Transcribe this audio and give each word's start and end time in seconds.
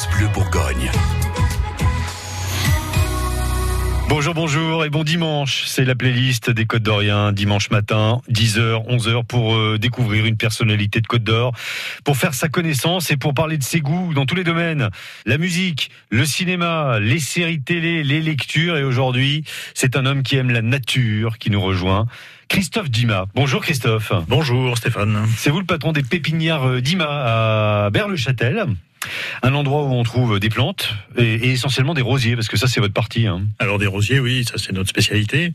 France 0.00 0.16
Bleu 0.16 0.28
Bourgogne. 0.28 0.90
Bonjour, 4.08 4.32
bonjour 4.32 4.84
et 4.84 4.88
bon 4.88 5.04
dimanche. 5.04 5.64
C'est 5.66 5.84
la 5.84 5.94
playlist 5.94 6.50
des 6.50 6.64
Côtes 6.64 6.82
d'Orient, 6.82 7.32
dimanche 7.32 7.70
matin, 7.70 8.22
10h, 8.30 8.86
11h, 8.88 9.26
pour 9.26 9.54
euh, 9.54 9.78
découvrir 9.78 10.24
une 10.24 10.38
personnalité 10.38 11.02
de 11.02 11.06
Côte 11.06 11.24
d'Or, 11.24 11.52
pour 12.02 12.16
faire 12.16 12.32
sa 12.32 12.48
connaissance 12.48 13.10
et 13.10 13.18
pour 13.18 13.34
parler 13.34 13.58
de 13.58 13.62
ses 13.62 13.80
goûts 13.80 14.14
dans 14.14 14.24
tous 14.24 14.34
les 14.34 14.44
domaines. 14.44 14.88
La 15.26 15.36
musique, 15.36 15.90
le 16.08 16.24
cinéma, 16.24 16.98
les 16.98 17.18
séries 17.18 17.60
télé, 17.60 18.02
les 18.02 18.22
lectures. 18.22 18.78
Et 18.78 18.84
aujourd'hui, 18.84 19.44
c'est 19.74 19.96
un 19.96 20.06
homme 20.06 20.22
qui 20.22 20.36
aime 20.36 20.50
la 20.50 20.62
nature 20.62 21.36
qui 21.36 21.50
nous 21.50 21.60
rejoint. 21.60 22.06
Christophe 22.48 22.90
Dima. 22.90 23.26
Bonjour 23.34 23.60
Christophe. 23.60 24.12
Bonjour 24.28 24.78
Stéphane. 24.78 25.26
C'est 25.36 25.50
vous 25.50 25.60
le 25.60 25.66
patron 25.66 25.92
des 25.92 26.02
pépinières 26.02 26.66
euh, 26.66 26.80
Dima 26.80 27.06
à 27.84 27.90
Berle-Châtel. 27.90 28.66
Un 29.42 29.54
endroit 29.54 29.84
où 29.84 29.92
on 29.92 30.02
trouve 30.02 30.38
des 30.38 30.50
plantes 30.50 30.94
et, 31.16 31.50
essentiellement 31.50 31.94
des 31.94 32.02
rosiers, 32.02 32.34
parce 32.34 32.48
que 32.48 32.56
ça 32.56 32.66
c'est 32.66 32.80
votre 32.80 32.94
partie. 32.94 33.26
Hein. 33.26 33.42
Alors 33.58 33.78
des 33.78 33.86
rosiers, 33.86 34.20
oui, 34.20 34.44
ça 34.44 34.54
c'est 34.58 34.72
notre 34.72 34.90
spécialité, 34.90 35.54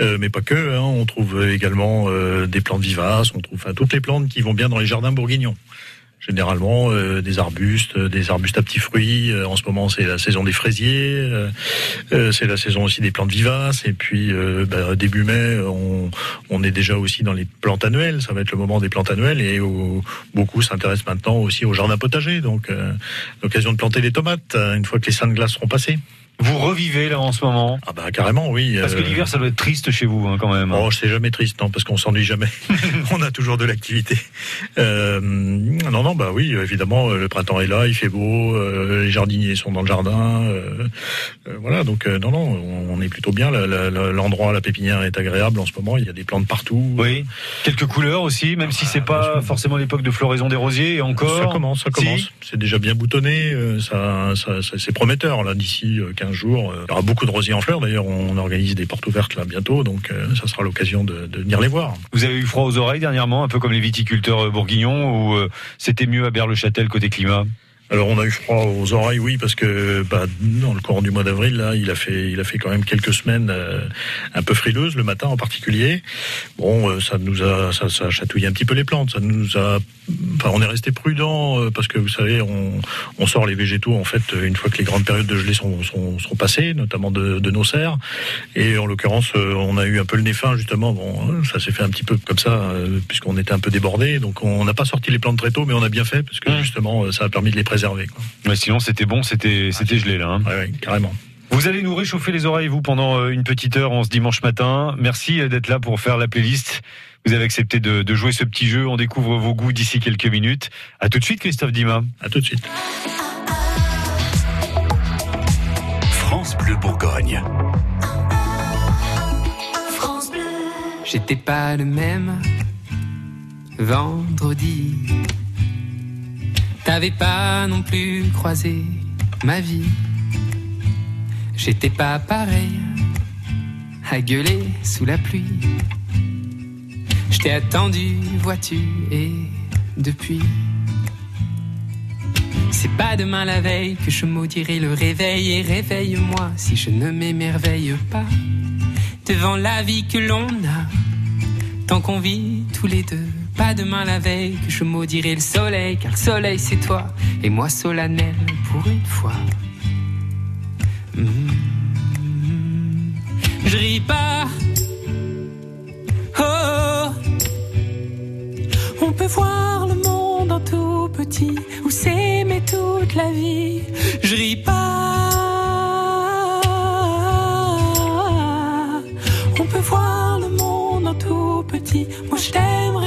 euh, 0.00 0.18
mais 0.18 0.28
pas 0.28 0.40
que. 0.40 0.76
Hein. 0.76 0.80
on 0.80 1.06
trouve 1.06 1.48
également 1.48 2.06
euh, 2.08 2.46
des 2.46 2.60
plantes 2.60 2.82
vivaces, 2.82 3.32
on 3.34 3.40
trouve 3.40 3.64
toutes 3.74 3.92
les 3.92 4.00
plantes 4.00 4.28
qui 4.28 4.40
vont 4.40 4.54
bien 4.54 4.68
dans 4.68 4.78
les 4.78 4.86
jardins 4.86 5.12
bourguignons 5.12 5.56
généralement 6.20 6.90
euh, 6.90 7.22
des 7.22 7.38
arbustes, 7.38 7.96
euh, 7.96 8.08
des 8.08 8.30
arbustes 8.30 8.58
à 8.58 8.62
petits 8.62 8.78
fruits. 8.78 9.30
Euh, 9.30 9.46
en 9.46 9.56
ce 9.56 9.64
moment, 9.64 9.88
c'est 9.88 10.04
la 10.04 10.18
saison 10.18 10.44
des 10.44 10.52
fraisiers, 10.52 11.28
c'est 12.10 12.46
la 12.46 12.56
saison 12.56 12.84
aussi 12.84 13.00
des 13.00 13.10
plantes 13.10 13.30
vivaces. 13.30 13.84
Et 13.86 13.92
puis 13.92 14.32
bah, 14.68 14.94
début 14.94 15.24
mai, 15.24 15.58
on, 15.60 16.10
on, 16.50 16.62
est 16.62 16.70
déjà 16.70 16.96
aussi 16.96 17.22
dans 17.22 17.32
les 17.32 17.46
plantes 17.60 17.84
annuelles. 17.84 18.22
Ça 18.22 18.32
va 18.32 18.42
être 18.42 18.50
le 18.52 18.58
moment 18.58 18.80
des 18.80 18.88
plantes 18.88 19.10
annuelles 19.10 19.40
et 19.40 19.58
beaucoup 20.34 20.62
s'intéressent 20.62 21.06
maintenant 21.06 21.36
aussi 21.36 21.64
au 21.64 21.72
jardin 21.72 21.96
potager. 21.96 22.40
Donc 22.40 22.70
l'occasion 23.42 23.72
de 23.72 23.76
planter 23.76 24.00
des 24.00 24.12
tomates 24.12 24.54
une 24.54 24.84
fois 24.84 24.98
que 24.98 25.06
les 25.06 25.12
saints 25.12 25.28
de 25.28 25.34
glace 25.34 25.52
seront 25.52 25.68
passés. 25.68 25.98
Vous 26.40 26.56
revivez 26.56 27.10
là 27.10 27.20
en 27.20 27.32
ce 27.32 27.44
moment? 27.44 27.78
Ah 27.86 27.92
bah 27.92 28.10
carrément 28.10 28.48
oui. 28.48 28.78
Parce 28.80 28.94
que 28.94 29.00
l'hiver 29.00 29.28
ça 29.28 29.36
doit 29.36 29.48
être 29.48 29.56
triste 29.56 29.90
chez 29.90 30.06
vous 30.06 30.26
hein, 30.26 30.38
quand 30.40 30.52
même. 30.52 30.72
Oh 30.72 30.90
c'est 30.90 31.08
jamais 31.08 31.30
triste 31.30 31.60
non 31.60 31.68
parce 31.68 31.84
qu'on 31.84 31.98
s'ennuie 31.98 32.24
jamais. 32.24 32.48
on 33.12 33.20
a 33.20 33.30
toujours 33.30 33.58
de 33.58 33.66
l'activité. 33.66 34.16
Euh, 34.78 35.20
non 35.20 36.02
non 36.02 36.14
bah 36.14 36.30
oui 36.32 36.54
évidemment 36.54 37.10
le 37.10 37.28
printemps 37.28 37.60
est 37.60 37.66
là, 37.66 37.86
il 37.86 37.94
fait 37.94 38.08
beau, 38.08 38.54
euh, 38.54 39.04
les 39.04 39.10
jardiniers 39.10 39.54
sont 39.54 39.70
dans 39.70 39.82
le 39.82 39.86
jardin, 39.86 40.42
euh, 40.44 40.88
euh 41.46 41.56
voilà 41.60 41.84
donc 41.84 42.06
euh, 42.06 42.18
non 42.18 42.30
non 42.30 42.86
on 42.88 43.00
est 43.02 43.08
plutôt 43.08 43.32
bien. 43.32 43.50
L'endroit 43.50 44.52
la, 44.52 44.60
pépinière 44.62 45.02
est 45.02 45.18
agréable 45.18 45.60
en 45.60 45.66
ce 45.66 45.72
moment. 45.76 45.98
Il 45.98 46.06
y 46.06 46.08
a 46.08 46.12
des 46.12 46.24
plantes 46.24 46.46
partout. 46.46 46.94
Oui. 46.96 47.24
Quelques 47.64 47.86
couleurs 47.86 48.22
aussi 48.22 48.56
même 48.56 48.72
si 48.72 48.86
c'est 48.86 49.00
ah, 49.00 49.02
pas 49.02 49.42
forcément 49.42 49.76
l'époque 49.76 50.02
de 50.02 50.10
floraison 50.10 50.48
des 50.48 50.56
rosiers 50.56 50.96
et 50.96 51.00
encore. 51.02 51.38
Ça 51.38 51.46
commence 51.52 51.84
ça 51.84 51.90
commence. 51.90 52.32
c'est 52.40 52.58
déjà 52.58 52.78
bien 52.78 52.94
boutonné. 52.94 53.52
Ça, 53.80 54.32
ça, 54.36 54.62
ça 54.62 54.76
c'est 54.78 54.92
prometteur 54.92 55.42
là 55.42 55.54
d'ici 55.54 56.00
15 56.16 56.29
jour. 56.32 56.70
Euh, 56.70 56.84
il 56.86 56.90
y 56.90 56.92
aura 56.92 57.02
beaucoup 57.02 57.26
de 57.26 57.30
rosiers 57.30 57.54
en 57.54 57.60
fleurs. 57.60 57.80
D'ailleurs, 57.80 58.06
on 58.06 58.36
organise 58.36 58.74
des 58.74 58.86
portes 58.86 59.06
ouvertes 59.06 59.34
là 59.34 59.44
bientôt, 59.44 59.84
donc 59.84 60.10
euh, 60.10 60.34
ça 60.34 60.46
sera 60.46 60.62
l'occasion 60.62 61.04
de, 61.04 61.26
de, 61.26 61.38
venir 61.40 61.60
les 61.60 61.68
voir. 61.68 61.94
Vous 62.12 62.24
avez 62.24 62.34
eu 62.34 62.42
froid 62.42 62.64
aux 62.64 62.78
oreilles 62.78 63.00
dernièrement, 63.00 63.44
un 63.44 63.48
peu 63.48 63.58
comme 63.58 63.72
les 63.72 63.80
viticulteurs 63.80 64.46
euh, 64.46 64.50
bourguignons, 64.50 65.32
ou 65.32 65.48
c'était 65.78 66.06
mieux 66.06 66.24
à 66.24 66.30
Berle-Châtel 66.30 66.88
côté 66.88 67.08
climat? 67.08 67.44
Alors 67.90 68.06
on 68.06 68.18
a 68.20 68.24
eu 68.24 68.30
froid 68.30 68.66
aux 68.66 68.92
oreilles, 68.92 69.18
oui, 69.18 69.36
parce 69.36 69.56
que 69.56 70.04
bah, 70.08 70.26
dans 70.40 70.74
le 70.74 70.80
courant 70.80 71.02
du 71.02 71.10
mois 71.10 71.24
d'avril, 71.24 71.56
là, 71.56 71.74
il 71.74 71.90
a 71.90 71.96
fait, 71.96 72.30
il 72.30 72.38
a 72.38 72.44
fait 72.44 72.56
quand 72.56 72.70
même 72.70 72.84
quelques 72.84 73.12
semaines 73.12 73.50
euh, 73.50 73.80
un 74.32 74.42
peu 74.44 74.54
frileuses, 74.54 74.94
le 74.94 75.02
matin 75.02 75.26
en 75.26 75.36
particulier. 75.36 76.04
Bon, 76.56 76.88
euh, 76.88 77.00
ça 77.00 77.18
nous 77.18 77.42
a, 77.42 77.72
ça, 77.72 77.88
ça, 77.88 78.06
a 78.06 78.10
chatouillé 78.10 78.46
un 78.46 78.52
petit 78.52 78.64
peu 78.64 78.74
les 78.74 78.84
plantes. 78.84 79.10
Ça 79.10 79.18
nous 79.18 79.56
a, 79.56 79.80
enfin, 80.36 80.50
on 80.52 80.62
est 80.62 80.66
resté 80.66 80.92
prudent 80.92 81.60
euh, 81.60 81.70
parce 81.72 81.88
que 81.88 81.98
vous 81.98 82.08
savez, 82.08 82.40
on, 82.40 82.80
on, 83.18 83.26
sort 83.26 83.44
les 83.44 83.56
végétaux 83.56 83.94
en 83.94 84.04
fait 84.04 84.22
une 84.40 84.54
fois 84.54 84.70
que 84.70 84.78
les 84.78 84.84
grandes 84.84 85.04
périodes 85.04 85.26
de 85.26 85.36
gelée 85.36 85.54
sont, 85.54 85.82
sont, 85.82 86.20
sont 86.20 86.36
passées, 86.36 86.74
notamment 86.74 87.10
de, 87.10 87.40
de, 87.40 87.50
nos 87.50 87.64
serres. 87.64 87.98
Et 88.54 88.78
en 88.78 88.86
l'occurrence, 88.86 89.32
on 89.34 89.78
a 89.78 89.86
eu 89.86 89.98
un 89.98 90.04
peu 90.04 90.16
le 90.16 90.22
nez 90.22 90.32
fin 90.32 90.56
justement. 90.56 90.92
Bon, 90.92 91.22
hein, 91.22 91.42
ça 91.50 91.58
s'est 91.58 91.72
fait 91.72 91.82
un 91.82 91.90
petit 91.90 92.04
peu 92.04 92.16
comme 92.24 92.38
ça 92.38 92.72
puisqu'on 93.08 93.36
était 93.36 93.52
un 93.52 93.58
peu 93.58 93.72
débordé. 93.72 94.20
Donc 94.20 94.44
on 94.44 94.64
n'a 94.64 94.74
pas 94.74 94.84
sorti 94.84 95.10
les 95.10 95.18
plantes 95.18 95.38
très 95.38 95.50
tôt, 95.50 95.64
mais 95.66 95.74
on 95.74 95.82
a 95.82 95.88
bien 95.88 96.04
fait 96.04 96.22
parce 96.22 96.38
que 96.38 96.50
mmh. 96.50 96.62
justement, 96.62 97.10
ça 97.10 97.24
a 97.24 97.28
permis 97.28 97.50
de 97.50 97.56
les 97.56 97.64
préserver 97.64 97.79
mais 98.46 98.56
sinon, 98.56 98.80
c'était 98.80 99.06
bon, 99.06 99.22
c'était 99.22 99.70
c'était 99.72 99.98
gelé 99.98 100.18
là. 100.18 100.28
Hein. 100.28 100.42
Ouais, 100.44 100.72
carrément. 100.80 101.12
Vous 101.50 101.66
allez 101.66 101.82
nous 101.82 101.94
réchauffer 101.94 102.30
les 102.30 102.46
oreilles, 102.46 102.68
vous, 102.68 102.80
pendant 102.80 103.18
euh, 103.18 103.30
une 103.30 103.42
petite 103.42 103.76
heure 103.76 103.90
en 103.90 104.04
ce 104.04 104.08
dimanche 104.08 104.40
matin. 104.42 104.94
Merci 104.98 105.40
euh, 105.40 105.48
d'être 105.48 105.68
là 105.68 105.80
pour 105.80 105.98
faire 106.00 106.16
la 106.16 106.28
playlist. 106.28 106.82
Vous 107.26 107.32
avez 107.32 107.44
accepté 107.44 107.80
de, 107.80 108.02
de 108.02 108.14
jouer 108.14 108.32
ce 108.32 108.44
petit 108.44 108.68
jeu. 108.68 108.86
On 108.86 108.96
découvre 108.96 109.36
vos 109.36 109.54
goûts 109.54 109.72
d'ici 109.72 109.98
quelques 109.98 110.26
minutes. 110.26 110.70
À 111.00 111.08
tout 111.08 111.18
de 111.18 111.24
suite, 111.24 111.40
Christophe 111.40 111.72
Dima. 111.72 112.02
À 112.20 112.28
tout 112.28 112.40
de 112.40 112.44
suite. 112.44 112.64
France 116.10 116.56
Bleu 116.56 116.76
Bourgogne. 116.76 117.42
France 119.90 120.30
Bleu. 120.30 120.40
J'étais 121.04 121.36
pas 121.36 121.76
le 121.76 121.84
même 121.84 122.40
vendredi. 123.78 124.94
T'avais 126.84 127.10
pas 127.10 127.66
non 127.66 127.82
plus 127.82 128.24
croisé 128.32 128.84
ma 129.44 129.60
vie. 129.60 129.88
J'étais 131.56 131.90
pas 131.90 132.18
pareil 132.18 132.80
à 134.10 134.20
gueuler 134.20 134.64
sous 134.82 135.04
la 135.04 135.18
pluie. 135.18 135.44
Je 137.30 137.38
t'ai 137.38 137.52
attendu, 137.52 138.16
vois-tu, 138.38 138.78
et 139.10 139.30
depuis. 139.96 140.40
C'est 142.70 142.90
pas 142.96 143.16
demain 143.16 143.44
la 143.44 143.60
veille 143.60 143.96
que 143.96 144.10
je 144.10 144.26
maudirai 144.26 144.80
le 144.80 144.92
réveil 144.92 145.52
et 145.52 145.62
réveille-moi 145.62 146.50
si 146.56 146.76
je 146.76 146.90
ne 146.90 147.10
m'émerveille 147.10 147.94
pas 148.10 148.24
devant 149.26 149.56
la 149.56 149.82
vie 149.82 150.06
que 150.08 150.18
l'on 150.18 150.48
a 150.48 150.86
tant 151.86 152.00
qu'on 152.00 152.20
vit 152.20 152.64
tous 152.72 152.86
les 152.86 153.02
deux. 153.02 153.29
Pas 153.60 153.74
demain 153.74 154.06
la 154.06 154.18
veille 154.18 154.56
que 154.64 154.70
je 154.70 154.84
maudirai 154.84 155.34
le 155.34 155.40
soleil, 155.40 155.98
car 155.98 156.12
le 156.12 156.16
soleil 156.16 156.58
c'est 156.58 156.80
toi, 156.80 157.04
et 157.42 157.50
moi 157.50 157.68
solennel 157.68 158.34
pour 158.66 158.86
une 158.86 159.04
fois. 159.04 159.34
Mmh. 161.14 161.26
Je 163.66 163.76
ris 163.76 164.00
pas. 164.00 164.46
Oh, 166.38 167.10
on 169.02 169.12
peut 169.12 169.26
voir 169.26 169.86
le 169.88 169.96
monde 170.08 170.52
en 170.52 170.60
tout 170.60 171.10
petit, 171.12 171.54
ou 171.84 171.90
s'aimer 171.90 172.62
toute 172.62 173.14
la 173.14 173.30
vie. 173.30 173.82
Je 174.22 174.36
ris 174.36 174.56
pas. 174.56 174.80
On 179.60 179.66
peut 179.66 179.84
voir 179.92 180.38
le 180.38 180.48
monde 180.48 181.06
en 181.08 181.14
tout 181.14 181.62
petit, 181.68 182.06
moi 182.30 182.38
je 182.38 182.50
t'aimerai 182.50 182.99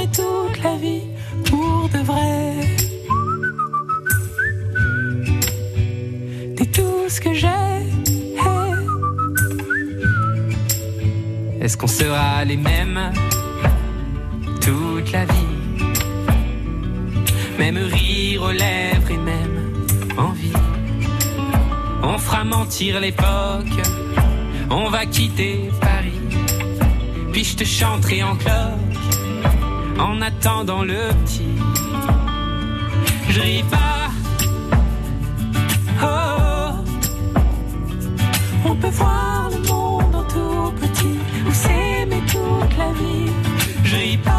ce 7.14 7.20
que 7.20 7.32
j'ai. 7.32 7.48
Est-ce 11.60 11.76
qu'on 11.76 11.86
sera 11.86 12.44
les 12.44 12.56
mêmes 12.56 13.12
toute 14.60 15.12
la 15.12 15.24
vie? 15.24 15.54
Même 17.56 17.76
rire 17.76 18.42
aux 18.42 18.50
lèvres 18.50 19.10
et 19.12 19.22
même 19.32 19.58
envie. 20.18 20.58
On 22.02 22.18
fera 22.18 22.42
mentir 22.42 22.98
l'époque, 22.98 23.78
on 24.70 24.88
va 24.90 25.06
quitter 25.06 25.70
Paris, 25.80 26.20
puis 27.32 27.44
je 27.44 27.56
te 27.56 27.64
chanterai 27.64 28.24
en 28.24 28.34
cloche 28.34 29.14
en 30.00 30.20
attendant 30.20 30.82
le 30.82 31.02
petit. 31.24 31.54
Je 33.30 33.40
ris 33.40 33.64
pas. 33.70 33.83
On 38.84 38.90
peut 38.90 38.96
voir 38.96 39.50
le 39.50 39.58
monde 39.68 40.14
en 40.14 40.24
tout 40.24 40.72
petit 40.80 41.18
ou 41.46 41.52
s'aimer 41.52 42.22
toute 42.26 42.76
la 42.76 42.92
vie. 42.92 43.30
Je. 43.84 44.33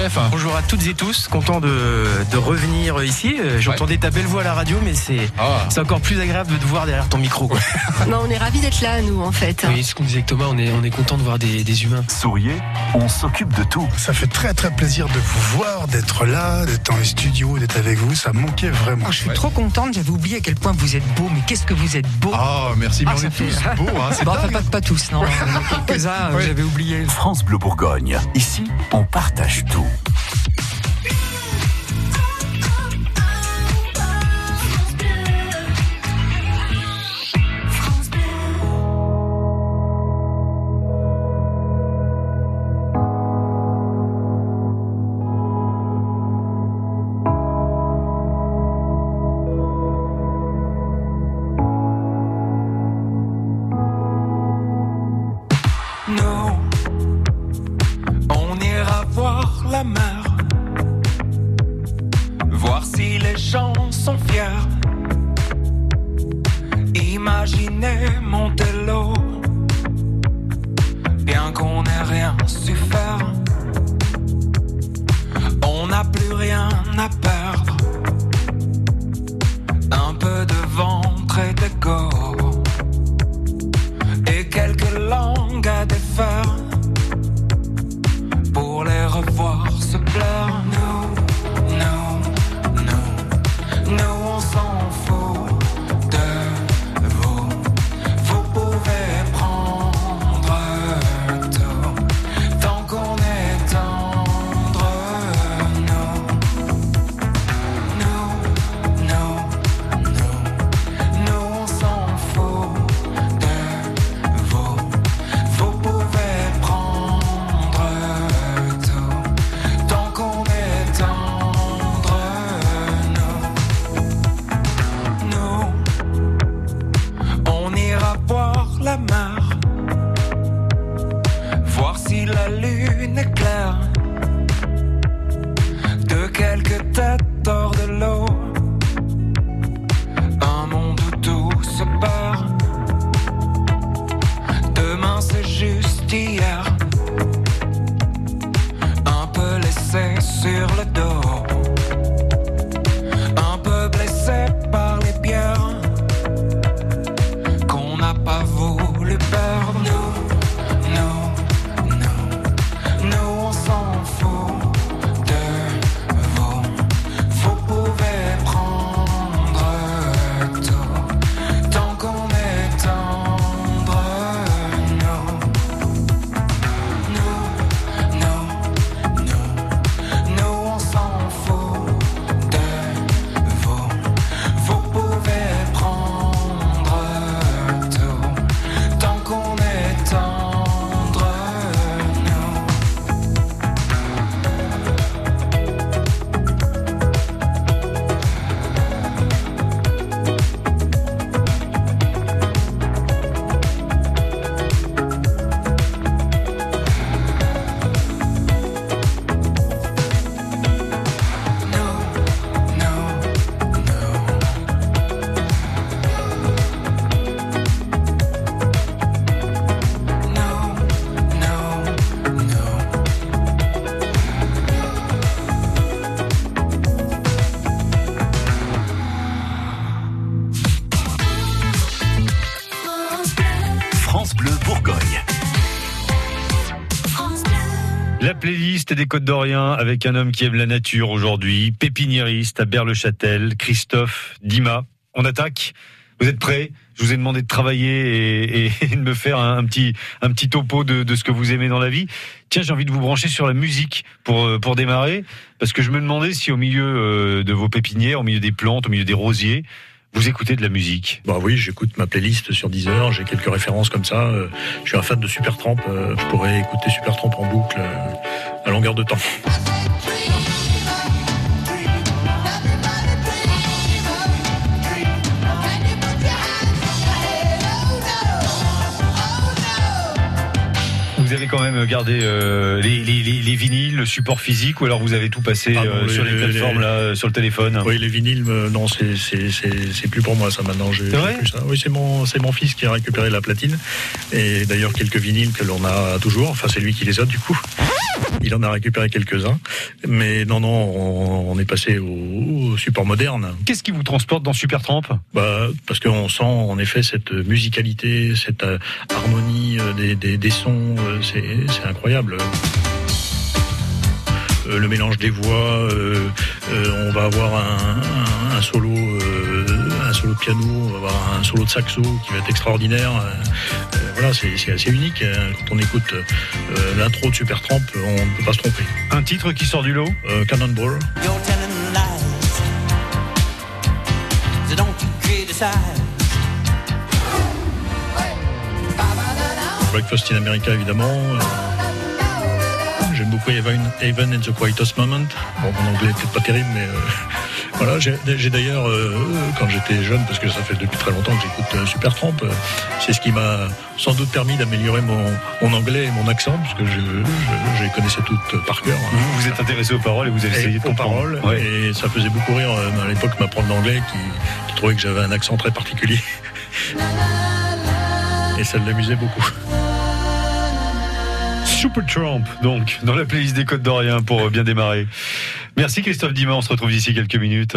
Chef. 0.00 0.18
Bonjour 0.30 0.56
à 0.56 0.62
toutes 0.62 0.86
et 0.86 0.94
tous, 0.94 1.28
content 1.28 1.60
de, 1.60 2.06
de 2.32 2.36
revenir 2.38 3.02
ici. 3.02 3.36
Euh, 3.38 3.60
J'entendais 3.60 3.98
ta 3.98 4.10
belle 4.10 4.24
voix 4.24 4.40
à 4.40 4.44
la 4.44 4.54
radio, 4.54 4.78
mais 4.82 4.94
c'est 4.94 5.28
Ah. 5.38 5.66
c'est 5.68 5.80
encore 5.80 6.00
plus 6.00 6.18
agréable 6.20 6.52
de 6.52 6.56
te 6.56 6.64
voir 6.64 6.86
derrière 6.86 7.08
ton 7.08 7.18
micro. 7.18 7.48
Quoi. 7.48 7.58
Bah, 8.08 8.18
on 8.26 8.30
est 8.30 8.38
ravis 8.38 8.60
d'être 8.60 8.80
là, 8.80 9.02
nous, 9.02 9.20
en 9.22 9.30
fait. 9.30 9.64
Oui, 9.68 9.84
ce 9.84 9.94
qu'on 9.94 10.02
disait 10.04 10.16
avec 10.16 10.26
Thomas, 10.26 10.46
on 10.48 10.56
est, 10.58 10.72
on 10.72 10.82
est 10.82 10.90
content 10.90 11.16
de 11.18 11.22
voir 11.22 11.38
des, 11.38 11.62
des 11.64 11.84
humains. 11.84 12.02
Souriez, 12.08 12.56
on 12.94 13.08
s'occupe 13.08 13.54
de 13.56 13.62
tout. 13.64 13.86
Ça 13.98 14.12
fait 14.14 14.26
très 14.26 14.54
très 14.54 14.70
plaisir 14.70 15.06
de 15.06 15.12
vous 15.18 15.58
voir, 15.58 15.86
d'être 15.86 16.24
là, 16.24 16.64
d'être 16.64 16.86
dans 16.90 16.96
les 16.96 17.04
studios, 17.04 17.58
d'être 17.58 17.76
avec 17.76 17.98
vous. 17.98 18.14
Ça 18.14 18.32
manquait 18.32 18.70
vraiment. 18.70 19.04
Oh, 19.08 19.12
je 19.12 19.18
suis 19.18 19.30
trop 19.30 19.50
contente, 19.50 19.92
j'avais 19.94 20.10
oublié 20.10 20.38
à 20.38 20.40
quel 20.40 20.54
point 20.54 20.72
vous 20.76 20.96
êtes 20.96 21.06
beau, 21.14 21.28
mais 21.32 21.40
qu'est-ce 21.46 21.66
que 21.66 21.74
vous 21.74 21.96
êtes 21.96 22.08
beau 22.20 22.30
Ah, 22.34 22.70
merci, 22.78 23.04
mais 23.04 23.10
Ah, 23.12 23.14
on 23.16 23.20
ça 23.20 23.26
est 23.26 23.30
fait- 23.30 23.44
tous 23.44 23.76
beaux, 23.84 23.90
hein, 24.00 24.10
c'est 24.12 24.24
Bon, 24.24 24.32
enfin, 24.32 24.42
dingue. 24.48 24.52
pas, 24.52 24.62
pas 24.62 24.80
tous, 24.80 25.12
non. 25.12 25.22
Quelques-uns, 25.86 26.10
euh, 26.10 26.36
Ouais. 26.36 26.42
j'avais 26.46 26.62
oublié. 26.62 27.04
France 27.04 27.44
Bleu 27.44 27.58
Bourgogne. 27.58 28.18
Ici, 28.34 28.64
on 28.92 29.04
partage 29.04 29.64
tout. 29.70 29.86
Bleu. 29.90 30.49
la 59.70 59.84
mer, 59.84 60.22
voir 62.50 62.84
si 62.84 63.18
les 63.18 63.36
gens 63.36 63.72
sont 63.90 64.18
fiers. 64.26 64.66
Imaginez 66.94 68.18
Montello, 68.22 69.12
bien 71.22 71.52
qu'on 71.52 71.82
n'ait 71.84 72.02
rien 72.04 72.36
su 72.46 72.74
faire, 72.74 73.32
on 75.64 75.86
n'a 75.86 76.04
plus 76.04 76.32
rien 76.32 76.68
à 76.98 77.08
perdre. 77.08 77.39
La 238.20 238.34
playlist 238.34 238.92
des 238.92 239.06
Côtes 239.06 239.24
d'Orient 239.24 239.72
avec 239.72 240.04
un 240.04 240.14
homme 240.14 240.30
qui 240.30 240.44
aime 240.44 240.54
la 240.54 240.66
nature 240.66 241.08
aujourd'hui, 241.08 241.72
pépiniériste 241.72 242.60
à 242.60 242.66
Berle-Châtel, 242.66 243.56
Christophe 243.56 244.36
Dima. 244.42 244.84
On 245.14 245.24
attaque 245.24 245.72
Vous 246.20 246.28
êtes 246.28 246.38
prêts? 246.38 246.70
Je 246.94 247.02
vous 247.02 247.14
ai 247.14 247.16
demandé 247.16 247.40
de 247.40 247.46
travailler 247.46 248.66
et, 248.66 248.70
de 248.94 249.00
me 249.00 249.14
faire 249.14 249.38
un, 249.38 249.56
un 249.56 249.64
petit, 249.64 249.94
un 250.20 250.30
petit 250.32 250.50
topo 250.50 250.84
de, 250.84 251.02
de 251.02 251.14
ce 251.14 251.24
que 251.24 251.32
vous 251.32 251.50
aimez 251.52 251.68
dans 251.68 251.78
la 251.78 251.88
vie. 251.88 252.08
Tiens, 252.50 252.60
j'ai 252.60 252.72
envie 252.72 252.84
de 252.84 252.92
vous 252.92 253.00
brancher 253.00 253.28
sur 253.28 253.46
la 253.46 253.54
musique 253.54 254.04
pour, 254.22 254.44
euh, 254.44 254.58
pour 254.58 254.76
démarrer, 254.76 255.24
parce 255.58 255.72
que 255.72 255.80
je 255.80 255.90
me 255.90 255.98
demandais 255.98 256.34
si 256.34 256.52
au 256.52 256.58
milieu 256.58 256.84
euh, 256.84 257.42
de 257.42 257.54
vos 257.54 257.70
pépinières, 257.70 258.20
au 258.20 258.22
milieu 258.22 258.40
des 258.40 258.52
plantes, 258.52 258.86
au 258.86 258.90
milieu 258.90 259.04
des 259.04 259.14
rosiers, 259.14 259.62
vous 260.12 260.28
écoutez 260.28 260.56
de 260.56 260.62
la 260.62 260.68
musique? 260.68 261.22
Bah 261.24 261.36
oui, 261.40 261.56
j'écoute 261.56 261.96
ma 261.96 262.06
playlist 262.06 262.52
sur 262.52 262.68
Deezer, 262.68 263.12
j'ai 263.12 263.24
quelques 263.24 263.50
références 263.50 263.88
comme 263.88 264.04
ça. 264.04 264.22
euh, 264.26 264.48
Je 264.84 264.90
suis 264.90 264.98
un 264.98 265.02
fan 265.02 265.18
de 265.20 265.26
Supertramp, 265.26 265.76
euh, 265.88 266.14
je 266.18 266.26
pourrais 266.26 266.60
écouter 266.60 266.90
Supertramp 266.90 267.30
en 267.38 267.46
boucle 267.46 267.76
euh, 267.78 268.12
à 268.64 268.70
longueur 268.70 268.94
de 268.94 269.02
temps. 269.02 269.16
Vous 281.30 281.36
avez 281.36 281.46
quand 281.46 281.62
même 281.62 281.84
gardé 281.84 282.18
euh, 282.24 282.82
les, 282.82 283.04
les, 283.04 283.22
les, 283.22 283.40
les 283.40 283.54
vinyles, 283.54 283.94
le 283.94 284.04
support 284.04 284.40
physique, 284.40 284.80
ou 284.80 284.86
alors 284.86 284.98
vous 284.98 285.12
avez 285.12 285.30
tout 285.30 285.42
passé 285.42 285.76
Ah 285.76 285.84
euh, 285.84 286.08
sur 286.08 286.24
les 286.24 286.32
plateformes 286.32 286.80
là, 286.80 287.14
sur 287.14 287.28
le 287.28 287.32
téléphone? 287.32 287.80
Oui, 287.86 287.98
les 287.98 288.08
vinyles, 288.08 288.44
euh, 288.48 288.68
non, 288.68 288.88
c'est 288.88 290.10
plus 290.10 290.22
pour 290.22 290.34
moi 290.34 290.50
ça 290.50 290.62
maintenant. 290.62 290.90
C'est 290.92 291.04
vrai? 291.16 291.38
plus 291.38 291.46
ça. 291.46 291.62
Oui, 291.66 291.78
c'est 291.78 291.88
mon 291.88 292.52
fils 292.52 292.74
qui 292.74 292.84
a 292.84 292.90
récupéré 292.90 293.30
la 293.30 293.40
platine 293.40 293.78
et 294.32 294.66
d'ailleurs 294.66 294.92
quelques 294.92 295.18
vinyles 295.18 295.52
que 295.52 295.62
l'on 295.62 295.84
a 295.84 296.18
toujours. 296.20 296.50
Enfin, 296.50 296.66
c'est 296.66 296.80
lui 296.80 296.94
qui 296.94 297.04
les 297.04 297.20
a 297.20 297.24
du 297.24 297.38
coup. 297.38 297.56
Il 298.42 298.52
en 298.54 298.62
a 298.64 298.70
récupéré 298.70 299.08
quelques-uns, 299.08 299.60
mais 300.08 300.44
non, 300.44 300.60
non, 300.60 300.68
on, 300.68 301.52
on 301.52 301.58
est 301.60 301.64
passé 301.64 301.98
au, 301.98 302.72
au 302.72 302.76
support 302.76 303.06
moderne. 303.06 303.54
Qu'est-ce 303.66 303.84
qui 303.84 303.92
vous 303.92 304.02
transporte 304.02 304.42
dans 304.42 304.52
Supertramp? 304.52 305.02
Bah, 305.32 305.68
parce 305.86 306.00
qu'on 306.00 306.28
sent 306.28 306.42
en 306.42 306.76
effet 306.78 307.04
cette 307.04 307.30
musicalité, 307.32 308.32
cette 308.34 308.64
harmonie 309.14 309.78
des, 309.96 310.16
des, 310.16 310.38
des 310.38 310.50
sons, 310.50 310.96
c'est 311.22 311.88
incroyable. 311.88 312.36
Euh, 314.68 314.78
le 314.78 314.88
mélange 314.88 315.16
des 315.18 315.30
voix, 315.30 315.88
euh, 315.90 316.28
euh, 316.70 317.08
on 317.08 317.12
va 317.12 317.24
avoir 317.24 317.54
un, 317.54 318.00
un- 318.52 318.56
un 318.58 318.62
solo, 318.62 318.90
euh, 318.90 319.66
un 320.08 320.12
solo 320.12 320.34
de 320.34 320.38
piano, 320.38 320.64
on 320.64 320.90
va 320.90 320.96
avoir 320.98 321.34
un 321.40 321.42
solo 321.44 321.64
de 321.64 321.70
saxo 321.70 322.00
qui 322.02 322.32
va 322.32 322.38
être 322.38 322.50
extraordinaire. 322.50 323.10
Voilà, 324.14 324.34
c'est 324.34 324.72
assez 324.72 324.90
unique. 324.90 325.22
hein. 325.22 325.52
Quand 325.66 325.74
on 325.76 325.78
écoute 325.78 326.12
euh, 326.12 326.94
l'intro 326.98 327.30
de 327.30 327.34
Supertramp, 327.34 327.80
on 327.96 328.12
ne 328.26 328.36
peut 328.36 328.44
pas 328.44 328.52
se 328.52 328.58
tromper. 328.58 328.84
Un 329.10 329.22
titre 329.22 329.52
qui 329.52 329.64
sort 329.64 329.82
du 329.82 329.92
lot? 329.94 330.08
Euh, 330.28 330.44
Cannonball. 330.44 330.98
You're 331.24 331.40
telling 331.42 331.70
lies. 331.94 332.20
So 334.68 334.74
don't 334.76 334.88
you 335.00 335.08
criticize. 335.22 336.00
Breakfast 339.92 340.30
in 340.32 340.36
America, 340.36 340.72
évidemment. 340.72 341.04
Euh, 341.10 341.38
J'aime 343.14 343.28
beaucoup 343.30 343.50
Even, 343.50 343.80
Even 344.02 344.32
in 344.32 344.38
the 344.40 344.52
Quietest 344.54 344.96
Moment. 344.96 345.26
Bon, 345.62 345.72
mon 345.72 345.90
anglais 345.94 346.10
peut-être 346.14 346.32
pas 346.32 346.40
terrible, 346.40 346.68
mais 346.74 346.82
euh, 346.84 347.74
voilà. 347.74 347.98
J'ai 347.98 348.50
d'ailleurs, 348.50 348.88
euh, 348.88 349.14
quand 349.58 349.68
j'étais 349.68 350.02
jeune, 350.04 350.24
parce 350.26 350.38
que 350.38 350.48
ça 350.48 350.62
fait 350.62 350.74
depuis 350.74 350.96
très 350.96 351.10
longtemps 351.10 351.32
que 351.36 351.42
j'écoute 351.42 351.86
Supertramp, 351.86 352.32
euh, 352.44 352.48
c'est 353.04 353.12
ce 353.12 353.20
qui 353.20 353.30
m'a 353.32 353.68
sans 353.98 354.14
doute 354.14 354.30
permis 354.30 354.56
d'améliorer 354.56 355.02
mon, 355.02 355.22
mon 355.60 355.72
anglais 355.76 356.04
et 356.06 356.10
mon 356.12 356.28
accent, 356.28 356.56
parce 356.62 356.74
que 356.74 356.86
je, 356.86 356.92
je, 356.92 357.78
je 357.78 357.82
les 357.84 357.90
connaissais 357.90 358.22
toutes 358.24 358.64
par 358.64 358.80
cœur. 358.80 358.96
Vous 359.12 359.40
vous 359.42 359.48
êtes 359.48 359.60
intéressé 359.60 359.92
aux 359.92 359.98
paroles 359.98 360.28
et 360.28 360.30
vous 360.30 360.44
avez 360.46 360.56
essayé 360.58 360.78
de 360.78 360.84
aux 360.86 360.88
comprendre. 360.88 361.12
paroles, 361.14 361.40
Ouais. 361.44 361.60
et 361.60 361.92
ça 361.92 362.08
faisait 362.08 362.30
beaucoup 362.30 362.54
rire 362.54 362.70
à 363.04 363.08
l'époque 363.08 363.32
ma 363.40 363.48
prof 363.48 363.66
d'anglais 363.68 364.00
qui, 364.10 364.18
qui 364.68 364.74
trouvait 364.76 364.94
que 364.94 365.00
j'avais 365.00 365.20
un 365.20 365.32
accent 365.32 365.56
très 365.58 365.72
particulier. 365.72 366.20
Et 368.58 368.64
ça 368.64 368.76
l'amusait 368.86 369.16
beaucoup. 369.16 369.42
Supertramp, 371.80 372.44
donc, 372.62 372.98
dans 373.04 373.14
la 373.14 373.24
playlist 373.24 373.56
des 373.56 373.64
Côtes 373.64 373.80
d'Orient 373.80 374.22
pour 374.22 374.42
euh, 374.42 374.50
bien 374.50 374.64
démarrer. 374.64 375.06
Merci 375.78 376.02
Christophe 376.02 376.34
Dimas, 376.34 376.52
on 376.52 376.60
se 376.60 376.68
retrouve 376.68 376.90
d'ici 376.90 377.14
quelques 377.14 377.36
minutes. 377.36 377.74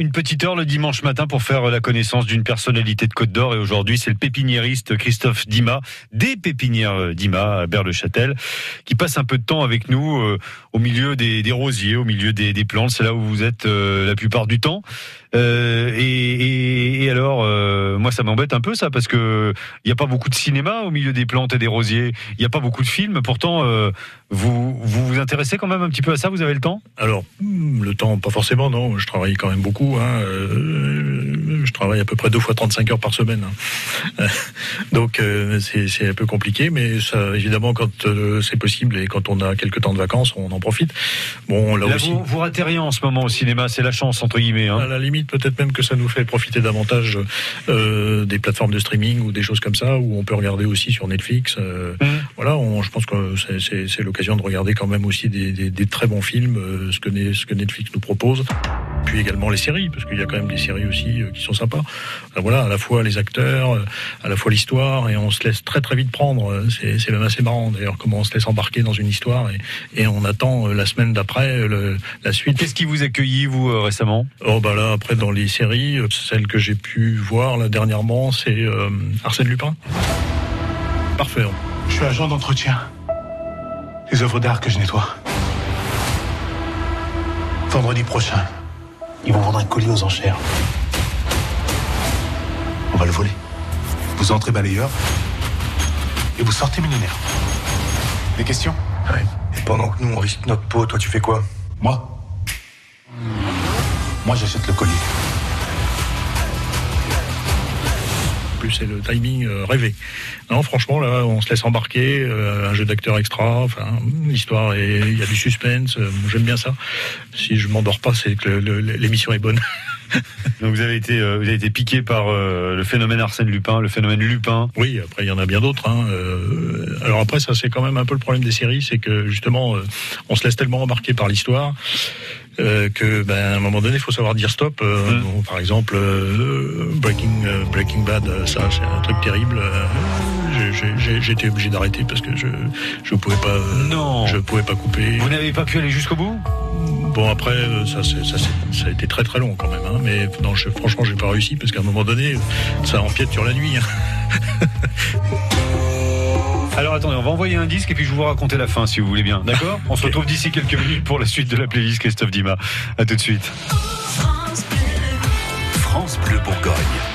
Une 0.00 0.12
petite 0.12 0.42
heure 0.44 0.56
le 0.56 0.64
dimanche 0.64 1.02
matin 1.02 1.26
pour 1.26 1.42
faire 1.42 1.64
la 1.64 1.80
connaissance 1.80 2.24
d'une 2.24 2.42
personnalité 2.42 3.06
de 3.06 3.12
Côte 3.12 3.32
d'Or. 3.32 3.54
Et 3.54 3.58
aujourd'hui, 3.58 3.98
c'est 3.98 4.08
le 4.08 4.16
pépiniériste 4.16 4.96
Christophe 4.96 5.46
Dima, 5.46 5.82
des 6.10 6.36
pépinières 6.36 7.14
Dima 7.14 7.60
à 7.60 7.66
Berle-Châtel, 7.66 8.34
qui 8.86 8.94
passe 8.94 9.18
un 9.18 9.24
peu 9.24 9.36
de 9.36 9.44
temps 9.44 9.62
avec 9.62 9.90
nous 9.90 10.18
euh, 10.18 10.38
au 10.72 10.78
milieu 10.78 11.16
des, 11.16 11.52
rosiers, 11.52 11.96
au 11.96 12.04
milieu 12.04 12.32
des, 12.32 12.54
des 12.54 12.64
plantes. 12.64 12.90
C'est 12.90 13.04
là 13.04 13.12
où 13.12 13.20
vous 13.20 13.42
êtes 13.42 13.66
euh, 13.66 14.06
la 14.06 14.14
plupart 14.14 14.46
du 14.46 14.58
temps. 14.58 14.82
Euh, 15.34 15.92
et, 15.96 16.02
et- 16.02 17.04
et 17.04 17.10
alors, 17.10 17.42
euh, 17.44 17.98
moi, 17.98 18.10
ça 18.12 18.22
m'embête 18.22 18.52
un 18.52 18.60
peu 18.60 18.74
ça, 18.74 18.90
parce 18.90 19.06
que 19.08 19.52
il 19.84 19.88
n'y 19.88 19.92
a 19.92 19.96
pas 19.96 20.06
beaucoup 20.06 20.28
de 20.28 20.34
cinéma 20.34 20.80
au 20.84 20.90
milieu 20.90 21.12
des 21.12 21.24
plantes 21.26 21.54
et 21.54 21.58
des 21.58 21.66
rosiers. 21.66 22.12
Il 22.32 22.40
n'y 22.40 22.44
a 22.44 22.48
pas 22.48 22.60
beaucoup 22.60 22.82
de 22.82 22.88
films. 22.88 23.20
Pourtant, 23.22 23.64
euh, 23.64 23.90
vous, 24.30 24.76
vous 24.82 25.06
vous 25.06 25.18
intéressez 25.18 25.56
quand 25.56 25.66
même 25.66 25.82
un 25.82 25.88
petit 25.88 26.02
peu 26.02 26.12
à 26.12 26.16
ça. 26.16 26.28
Vous 26.28 26.42
avez 26.42 26.54
le 26.54 26.60
temps? 26.60 26.82
Alors, 26.96 27.24
hmm, 27.40 27.82
le 27.84 27.94
temps, 27.94 28.18
pas 28.18 28.30
forcément, 28.30 28.70
non. 28.70 28.98
Je 28.98 29.06
travaille 29.06 29.34
quand 29.34 29.48
même 29.50 29.60
beaucoup. 29.60 29.96
Hein. 30.00 30.20
Je 31.64 31.72
travaille 31.72 32.00
à 32.00 32.04
peu 32.04 32.16
près 32.16 32.30
deux 32.30 32.40
fois 32.40 32.54
35 32.54 32.90
heures 32.90 32.98
par 32.98 33.14
semaine. 33.14 33.44
hein. 34.18 34.26
Donc, 34.92 35.20
c'est 35.60 36.08
un 36.08 36.14
peu 36.14 36.26
compliqué, 36.26 36.70
mais 36.70 37.00
ça, 37.00 37.34
évidemment, 37.34 37.72
quand 37.74 37.90
c'est 38.42 38.56
possible 38.58 38.98
et 38.98 39.06
quand 39.06 39.28
on 39.28 39.40
a 39.40 39.54
quelques 39.56 39.80
temps 39.80 39.92
de 39.92 39.98
vacances, 39.98 40.32
on 40.36 40.50
en 40.52 40.60
profite. 40.60 40.92
Bon, 41.48 41.76
là, 41.76 41.86
Là, 41.86 41.96
aussi. 41.96 42.10
vous, 42.10 42.24
vous 42.24 42.38
ratez 42.38 42.62
rien 42.62 42.82
en 42.82 42.90
ce 42.90 43.00
moment 43.04 43.24
au 43.24 43.28
cinéma, 43.28 43.68
c'est 43.68 43.82
la 43.82 43.92
chance 43.92 44.22
entre 44.22 44.38
guillemets. 44.38 44.68
Hein. 44.68 44.78
À 44.78 44.86
la 44.86 44.98
limite, 44.98 45.19
peut-être 45.24 45.58
même 45.58 45.72
que 45.72 45.82
ça 45.82 45.96
nous 45.96 46.08
fait 46.08 46.24
profiter 46.24 46.60
davantage 46.60 47.18
euh, 47.68 48.24
des 48.24 48.38
plateformes 48.38 48.72
de 48.72 48.78
streaming 48.78 49.20
ou 49.20 49.32
des 49.32 49.42
choses 49.42 49.60
comme 49.60 49.74
ça, 49.74 49.98
où 49.98 50.18
on 50.18 50.24
peut 50.24 50.34
regarder 50.34 50.64
aussi 50.64 50.92
sur 50.92 51.06
Netflix. 51.08 51.56
euh, 51.58 51.94
Mmh. 52.00 52.06
Voilà, 52.36 52.56
on- 52.56 52.82
je 52.82 52.90
pense 52.90 53.06
que 53.06 53.34
c'est- 53.58 54.00
l'occasion 54.02 54.36
de 54.36 54.42
regarder 54.42 54.72
quand 54.74 54.86
même 54.86 55.04
aussi 55.04 55.28
des, 55.28 55.52
des- 55.52 55.70
des 55.70 55.86
très 55.86 56.06
bons 56.06 56.22
films, 56.22 56.56
euh, 56.56 56.90
ce, 56.92 57.00
que, 57.00 57.10
Ne- 57.10 57.32
ce 57.32 57.44
que 57.46 57.54
Netflix 57.54 57.90
nous 57.94 58.00
propose. 58.00 58.44
Puis 59.04 59.18
également 59.20 59.50
les 59.50 59.56
séries, 59.56 59.88
parce 59.90 60.04
qu'il 60.04 60.18
y 60.18 60.22
a 60.22 60.26
quand 60.26 60.36
même 60.36 60.48
des 60.48 60.56
séries 60.58 60.86
aussi 60.86 61.22
qui 61.34 61.42
sont 61.42 61.52
sympas. 61.52 61.82
Voilà, 62.36 62.62
à 62.64 62.68
la 62.68 62.78
fois 62.78 63.02
les 63.02 63.18
acteurs, 63.18 63.84
à 64.22 64.28
la 64.28 64.36
fois 64.36 64.50
l'histoire, 64.50 65.08
et 65.10 65.16
on 65.16 65.30
se 65.30 65.42
laisse 65.44 65.64
très 65.64 65.80
très 65.80 65.96
vite 65.96 66.10
prendre. 66.10 66.64
C'est 66.70 67.10
même 67.10 67.22
assez 67.22 67.42
marrant 67.42 67.70
d'ailleurs 67.70 67.96
comment 67.98 68.18
on 68.20 68.24
se 68.24 68.32
laisse 68.34 68.46
embarquer 68.46 68.82
dans 68.82 68.92
une 68.92 69.08
histoire 69.08 69.50
et, 69.50 69.58
et 70.02 70.06
on 70.06 70.24
attend 70.24 70.68
la 70.68 70.86
semaine 70.86 71.12
d'après 71.12 71.58
la 72.24 72.32
suite. 72.32 72.58
Qu'est-ce 72.58 72.74
qui 72.74 72.84
vous 72.84 73.02
accueillit 73.02 73.46
vous 73.46 73.80
récemment? 73.82 74.26
Oh 74.44 74.60
bah 74.60 74.74
là 74.74 74.92
après 74.92 75.09
dans 75.16 75.30
les 75.30 75.48
séries, 75.48 75.96
euh, 75.98 76.06
celle 76.10 76.46
que 76.46 76.58
j'ai 76.58 76.74
pu 76.74 77.16
voir 77.16 77.56
là 77.56 77.68
dernièrement, 77.68 78.32
c'est 78.32 78.50
euh, 78.60 78.90
Arsène 79.24 79.48
Lupin. 79.48 79.74
Parfait. 81.16 81.42
hein. 81.42 81.50
Je 81.88 81.94
suis 81.94 82.04
agent 82.04 82.28
d'entretien. 82.28 82.78
Les 84.12 84.22
œuvres 84.22 84.40
d'art 84.40 84.60
que 84.60 84.70
je 84.70 84.78
nettoie. 84.78 85.16
Vendredi 87.70 88.02
prochain, 88.02 88.44
ils 89.24 89.32
vont 89.32 89.40
vendre 89.40 89.58
un 89.58 89.64
colis 89.64 89.88
aux 89.88 90.02
enchères. 90.02 90.36
On 92.92 92.96
va 92.96 93.04
le 93.04 93.12
voler. 93.12 93.30
Vous 94.16 94.32
entrez 94.32 94.50
balayeur 94.50 94.90
et 96.38 96.42
vous 96.42 96.52
sortez 96.52 96.80
millionnaire. 96.82 97.14
Des 98.36 98.44
questions? 98.44 98.74
Ouais. 99.12 99.24
Et 99.56 99.60
pendant 99.62 99.88
que 99.88 100.02
nous, 100.02 100.12
on 100.14 100.18
risque 100.18 100.44
notre 100.46 100.62
peau, 100.62 100.84
toi, 100.86 100.98
tu 100.98 101.08
fais 101.08 101.20
quoi? 101.20 101.42
Moi? 101.80 102.19
Moi, 104.30 104.38
j'achète 104.38 104.64
le 104.68 104.72
colis. 104.74 104.92
En 108.54 108.60
plus 108.60 108.70
c'est 108.70 108.86
le 108.86 109.00
timing 109.00 109.44
euh, 109.44 109.64
rêvé. 109.64 109.92
Non 110.52 110.62
franchement 110.62 111.00
là 111.00 111.24
on 111.26 111.40
se 111.40 111.50
laisse 111.50 111.64
embarquer, 111.64 112.20
euh, 112.20 112.70
un 112.70 112.74
jeu 112.74 112.84
d'acteur 112.84 113.18
extra, 113.18 113.58
enfin 113.58 113.98
l'histoire 114.24 114.74
et 114.74 115.00
il 115.00 115.18
y 115.18 115.22
a 115.24 115.26
du 115.26 115.34
suspense, 115.34 115.98
euh, 115.98 116.12
j'aime 116.30 116.42
bien 116.42 116.56
ça. 116.56 116.76
Si 117.34 117.56
je 117.56 117.66
m'endors 117.66 117.98
pas 117.98 118.14
c'est 118.14 118.36
que 118.36 118.50
l'émission 118.50 119.32
est 119.32 119.40
bonne. 119.40 119.58
Donc 120.60 120.74
vous 120.74 120.80
avez 120.80 120.96
été, 120.96 121.18
euh, 121.18 121.36
vous 121.38 121.44
avez 121.44 121.54
été 121.54 121.70
piqué 121.70 122.02
par 122.02 122.28
euh, 122.28 122.76
le 122.76 122.84
phénomène 122.84 123.20
Arsène 123.20 123.48
Lupin, 123.48 123.80
le 123.80 123.88
phénomène 123.88 124.20
Lupin. 124.20 124.68
Oui, 124.76 125.00
après 125.02 125.24
il 125.24 125.28
y 125.28 125.30
en 125.32 125.38
a 125.38 125.46
bien 125.46 125.60
d'autres. 125.60 125.88
hein. 125.88 126.06
Euh, 126.08 126.98
alors 127.04 127.18
après 127.18 127.40
ça 127.40 127.54
c'est 127.54 127.68
quand 127.68 127.82
même 127.82 127.96
un 127.96 128.04
peu 128.04 128.14
le 128.14 128.20
problème 128.20 128.44
des 128.44 128.52
séries, 128.52 128.82
c'est 128.82 128.98
que 128.98 129.26
justement 129.26 129.74
euh, 129.74 129.84
on 130.28 130.36
se 130.36 130.44
laisse 130.44 130.54
tellement 130.54 130.82
embarquer 130.82 131.14
par 131.14 131.26
l'histoire 131.26 131.74
euh, 132.60 132.88
que 132.90 133.22
ben, 133.22 133.54
à 133.54 133.56
un 133.56 133.60
moment 133.60 133.80
donné 133.80 133.96
il 133.96 134.00
faut 134.00 134.12
savoir 134.12 134.34
dire 134.34 134.50
stop. 134.50 134.80
Euh, 134.82 135.10
Mm. 135.10 135.22
bon, 135.22 135.42
par 135.42 135.58
exemple 135.58 135.94
euh, 135.96 136.86
Breaking 136.96 137.42
Breaking 137.72 138.02
Bad, 138.04 138.24
ça 138.46 138.68
c'est 138.70 138.82
un 138.82 139.00
truc 139.02 139.16
terrible. 139.22 139.60
J'ai- 140.72 141.20
J'étais 141.20 141.48
obligé 141.48 141.68
d'arrêter 141.70 142.04
parce 142.06 142.20
que 142.20 142.36
je 142.36 142.46
je 143.04 143.14
pouvais 143.14 143.36
pas 143.36 143.56
Non. 143.88 144.26
je 144.26 144.36
pouvais 144.38 144.62
pas 144.62 144.74
couper. 144.74 145.18
Vous 145.18 145.28
n'avez 145.28 145.52
pas 145.52 145.64
pu 145.64 145.78
aller 145.78 145.90
jusqu'au 145.90 146.16
bout? 146.16 146.38
Bon 147.14 147.28
après 147.28 147.56
ça 147.86 148.02
ça, 148.04 148.36
ça 148.72 148.86
a 148.86 148.90
été 148.90 149.06
très 149.08 149.24
très 149.24 149.38
long 149.40 149.54
quand 149.56 149.68
même. 149.68 149.80
hein. 149.84 149.98
mais 150.02 150.28
non 150.42 150.54
je, 150.54 150.68
franchement 150.70 151.02
j'ai 151.04 151.14
pas 151.16 151.28
réussi 151.30 151.56
parce 151.56 151.72
qu'à 151.72 151.80
un 151.80 151.84
moment 151.84 152.04
donné 152.04 152.34
ça 152.84 153.00
empiète 153.02 153.30
sur 153.32 153.44
la 153.44 153.52
nuit. 153.52 153.76
hein. 153.76 153.80
Alors 156.80 156.94
attendez, 156.94 157.14
on 157.14 157.20
va 157.20 157.30
envoyer 157.30 157.56
un 157.56 157.66
disque 157.66 157.90
et 157.90 157.94
puis 157.94 158.06
je 158.06 158.10
vais 158.10 158.16
vous 158.16 158.22
raconter 158.22 158.56
la 158.56 158.66
fin 158.66 158.86
si 158.86 159.00
vous 159.00 159.06
voulez 159.06 159.22
bien. 159.22 159.42
D'accord 159.44 159.78
On 159.90 159.96
se 159.96 160.06
retrouve 160.06 160.24
d'ici 160.24 160.50
quelques 160.50 160.72
minutes 160.72 161.04
pour 161.04 161.18
la 161.18 161.26
suite 161.26 161.46
de 161.50 161.56
la 161.58 161.66
playlist 161.66 161.98
Christophe 161.98 162.30
Dima. 162.30 162.56
À 162.96 163.04
tout 163.04 163.16
de 163.16 163.20
suite. 163.20 163.44
France 163.44 164.64
Bleu, 164.70 165.78
France 165.82 166.18
Bleu 166.24 166.38
Bourgogne. 166.42 167.09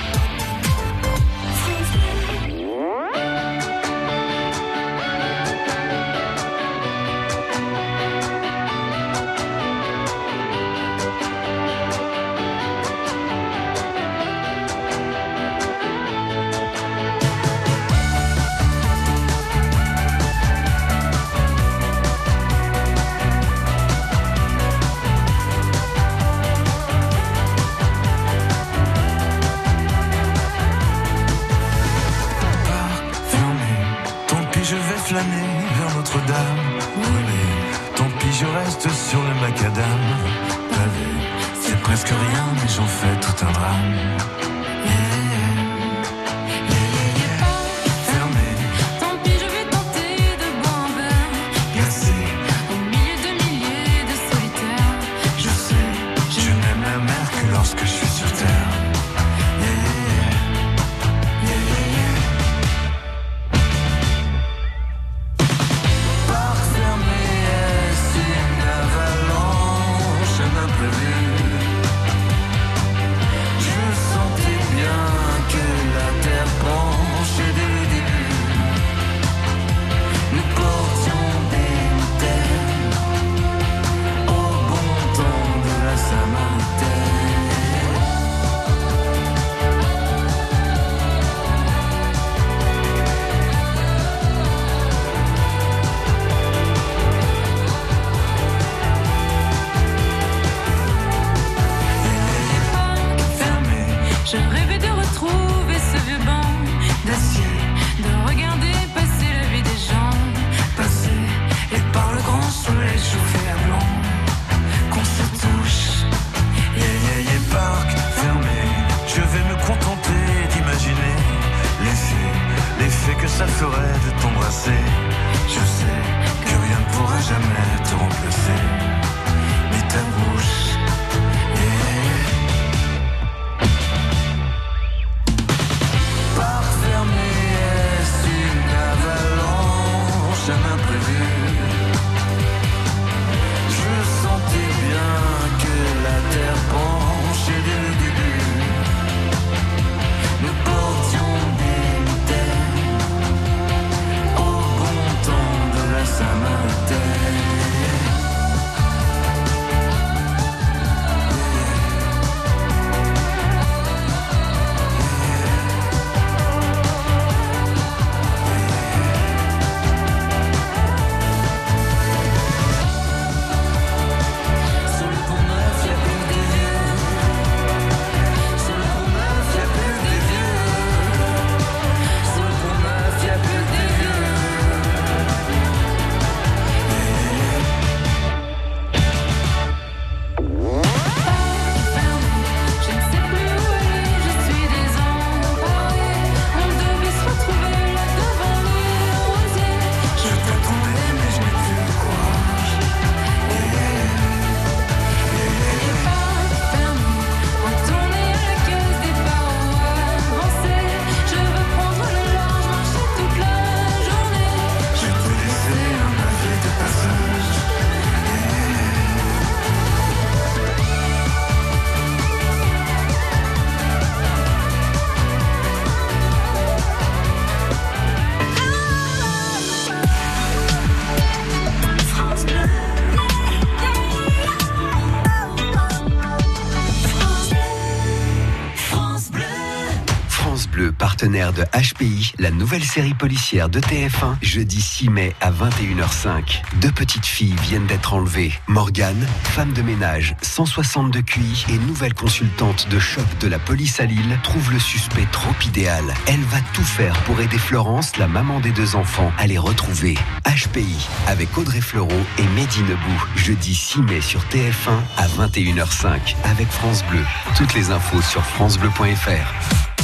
La 242.40 242.52
nouvelle 242.52 242.84
série 242.84 243.14
policière 243.14 243.70
de 243.70 243.80
TF1, 243.80 244.36
jeudi 244.42 244.82
6 244.82 245.10
mai 245.10 245.36
à 245.42 245.52
21h05. 245.52 246.62
Deux 246.82 246.92
petites 246.92 247.26
filles 247.26 247.56
viennent 247.62 247.86
d'être 247.86 248.14
enlevées. 248.14 248.52
Morgane, 248.68 249.26
femme 249.44 249.74
de 249.74 249.82
ménage, 249.82 250.36
162 250.42 251.22
QI 251.22 251.66
et 251.70 251.78
nouvelle 251.80 252.14
consultante 252.14 252.88
de 252.90 253.00
choc 253.00 253.26
de 253.40 253.48
la 253.48 253.60
police 253.60 254.00
à 254.00 254.06
Lille, 254.06 254.40
trouve 254.44 254.72
le 254.72 254.80
suspect 254.80 255.28
trop 255.32 255.54
idéal. 255.66 256.14
Elle 256.28 256.44
va 256.44 256.60
tout 256.74 256.84
faire 256.84 257.14
pour 257.24 257.40
aider 257.40 257.58
Florence, 257.58 258.18
la 258.18 258.28
maman 258.28 258.60
des 258.60 258.72
deux 258.72 258.96
enfants, 258.96 259.32
à 259.38 259.48
les 259.48 259.58
retrouver. 259.58 260.16
HPI, 260.46 261.08
avec 261.28 261.58
Audrey 261.58 261.82
Fleurot 261.82 262.12
et 262.38 262.48
Mehdi 262.56 262.82
Nebou, 262.84 263.26
jeudi 263.36 263.76
6 263.76 264.02
mai 264.02 264.22
sur 264.22 264.42
TF1 264.46 265.00
à 265.18 265.28
21h05 265.28 266.36
avec 266.44 266.68
France 266.68 267.04
Bleu. 267.10 267.24
Toutes 267.56 267.74
les 267.74 267.92
infos 267.92 268.22
sur 268.22 268.44
francebleu.fr. 268.44 269.95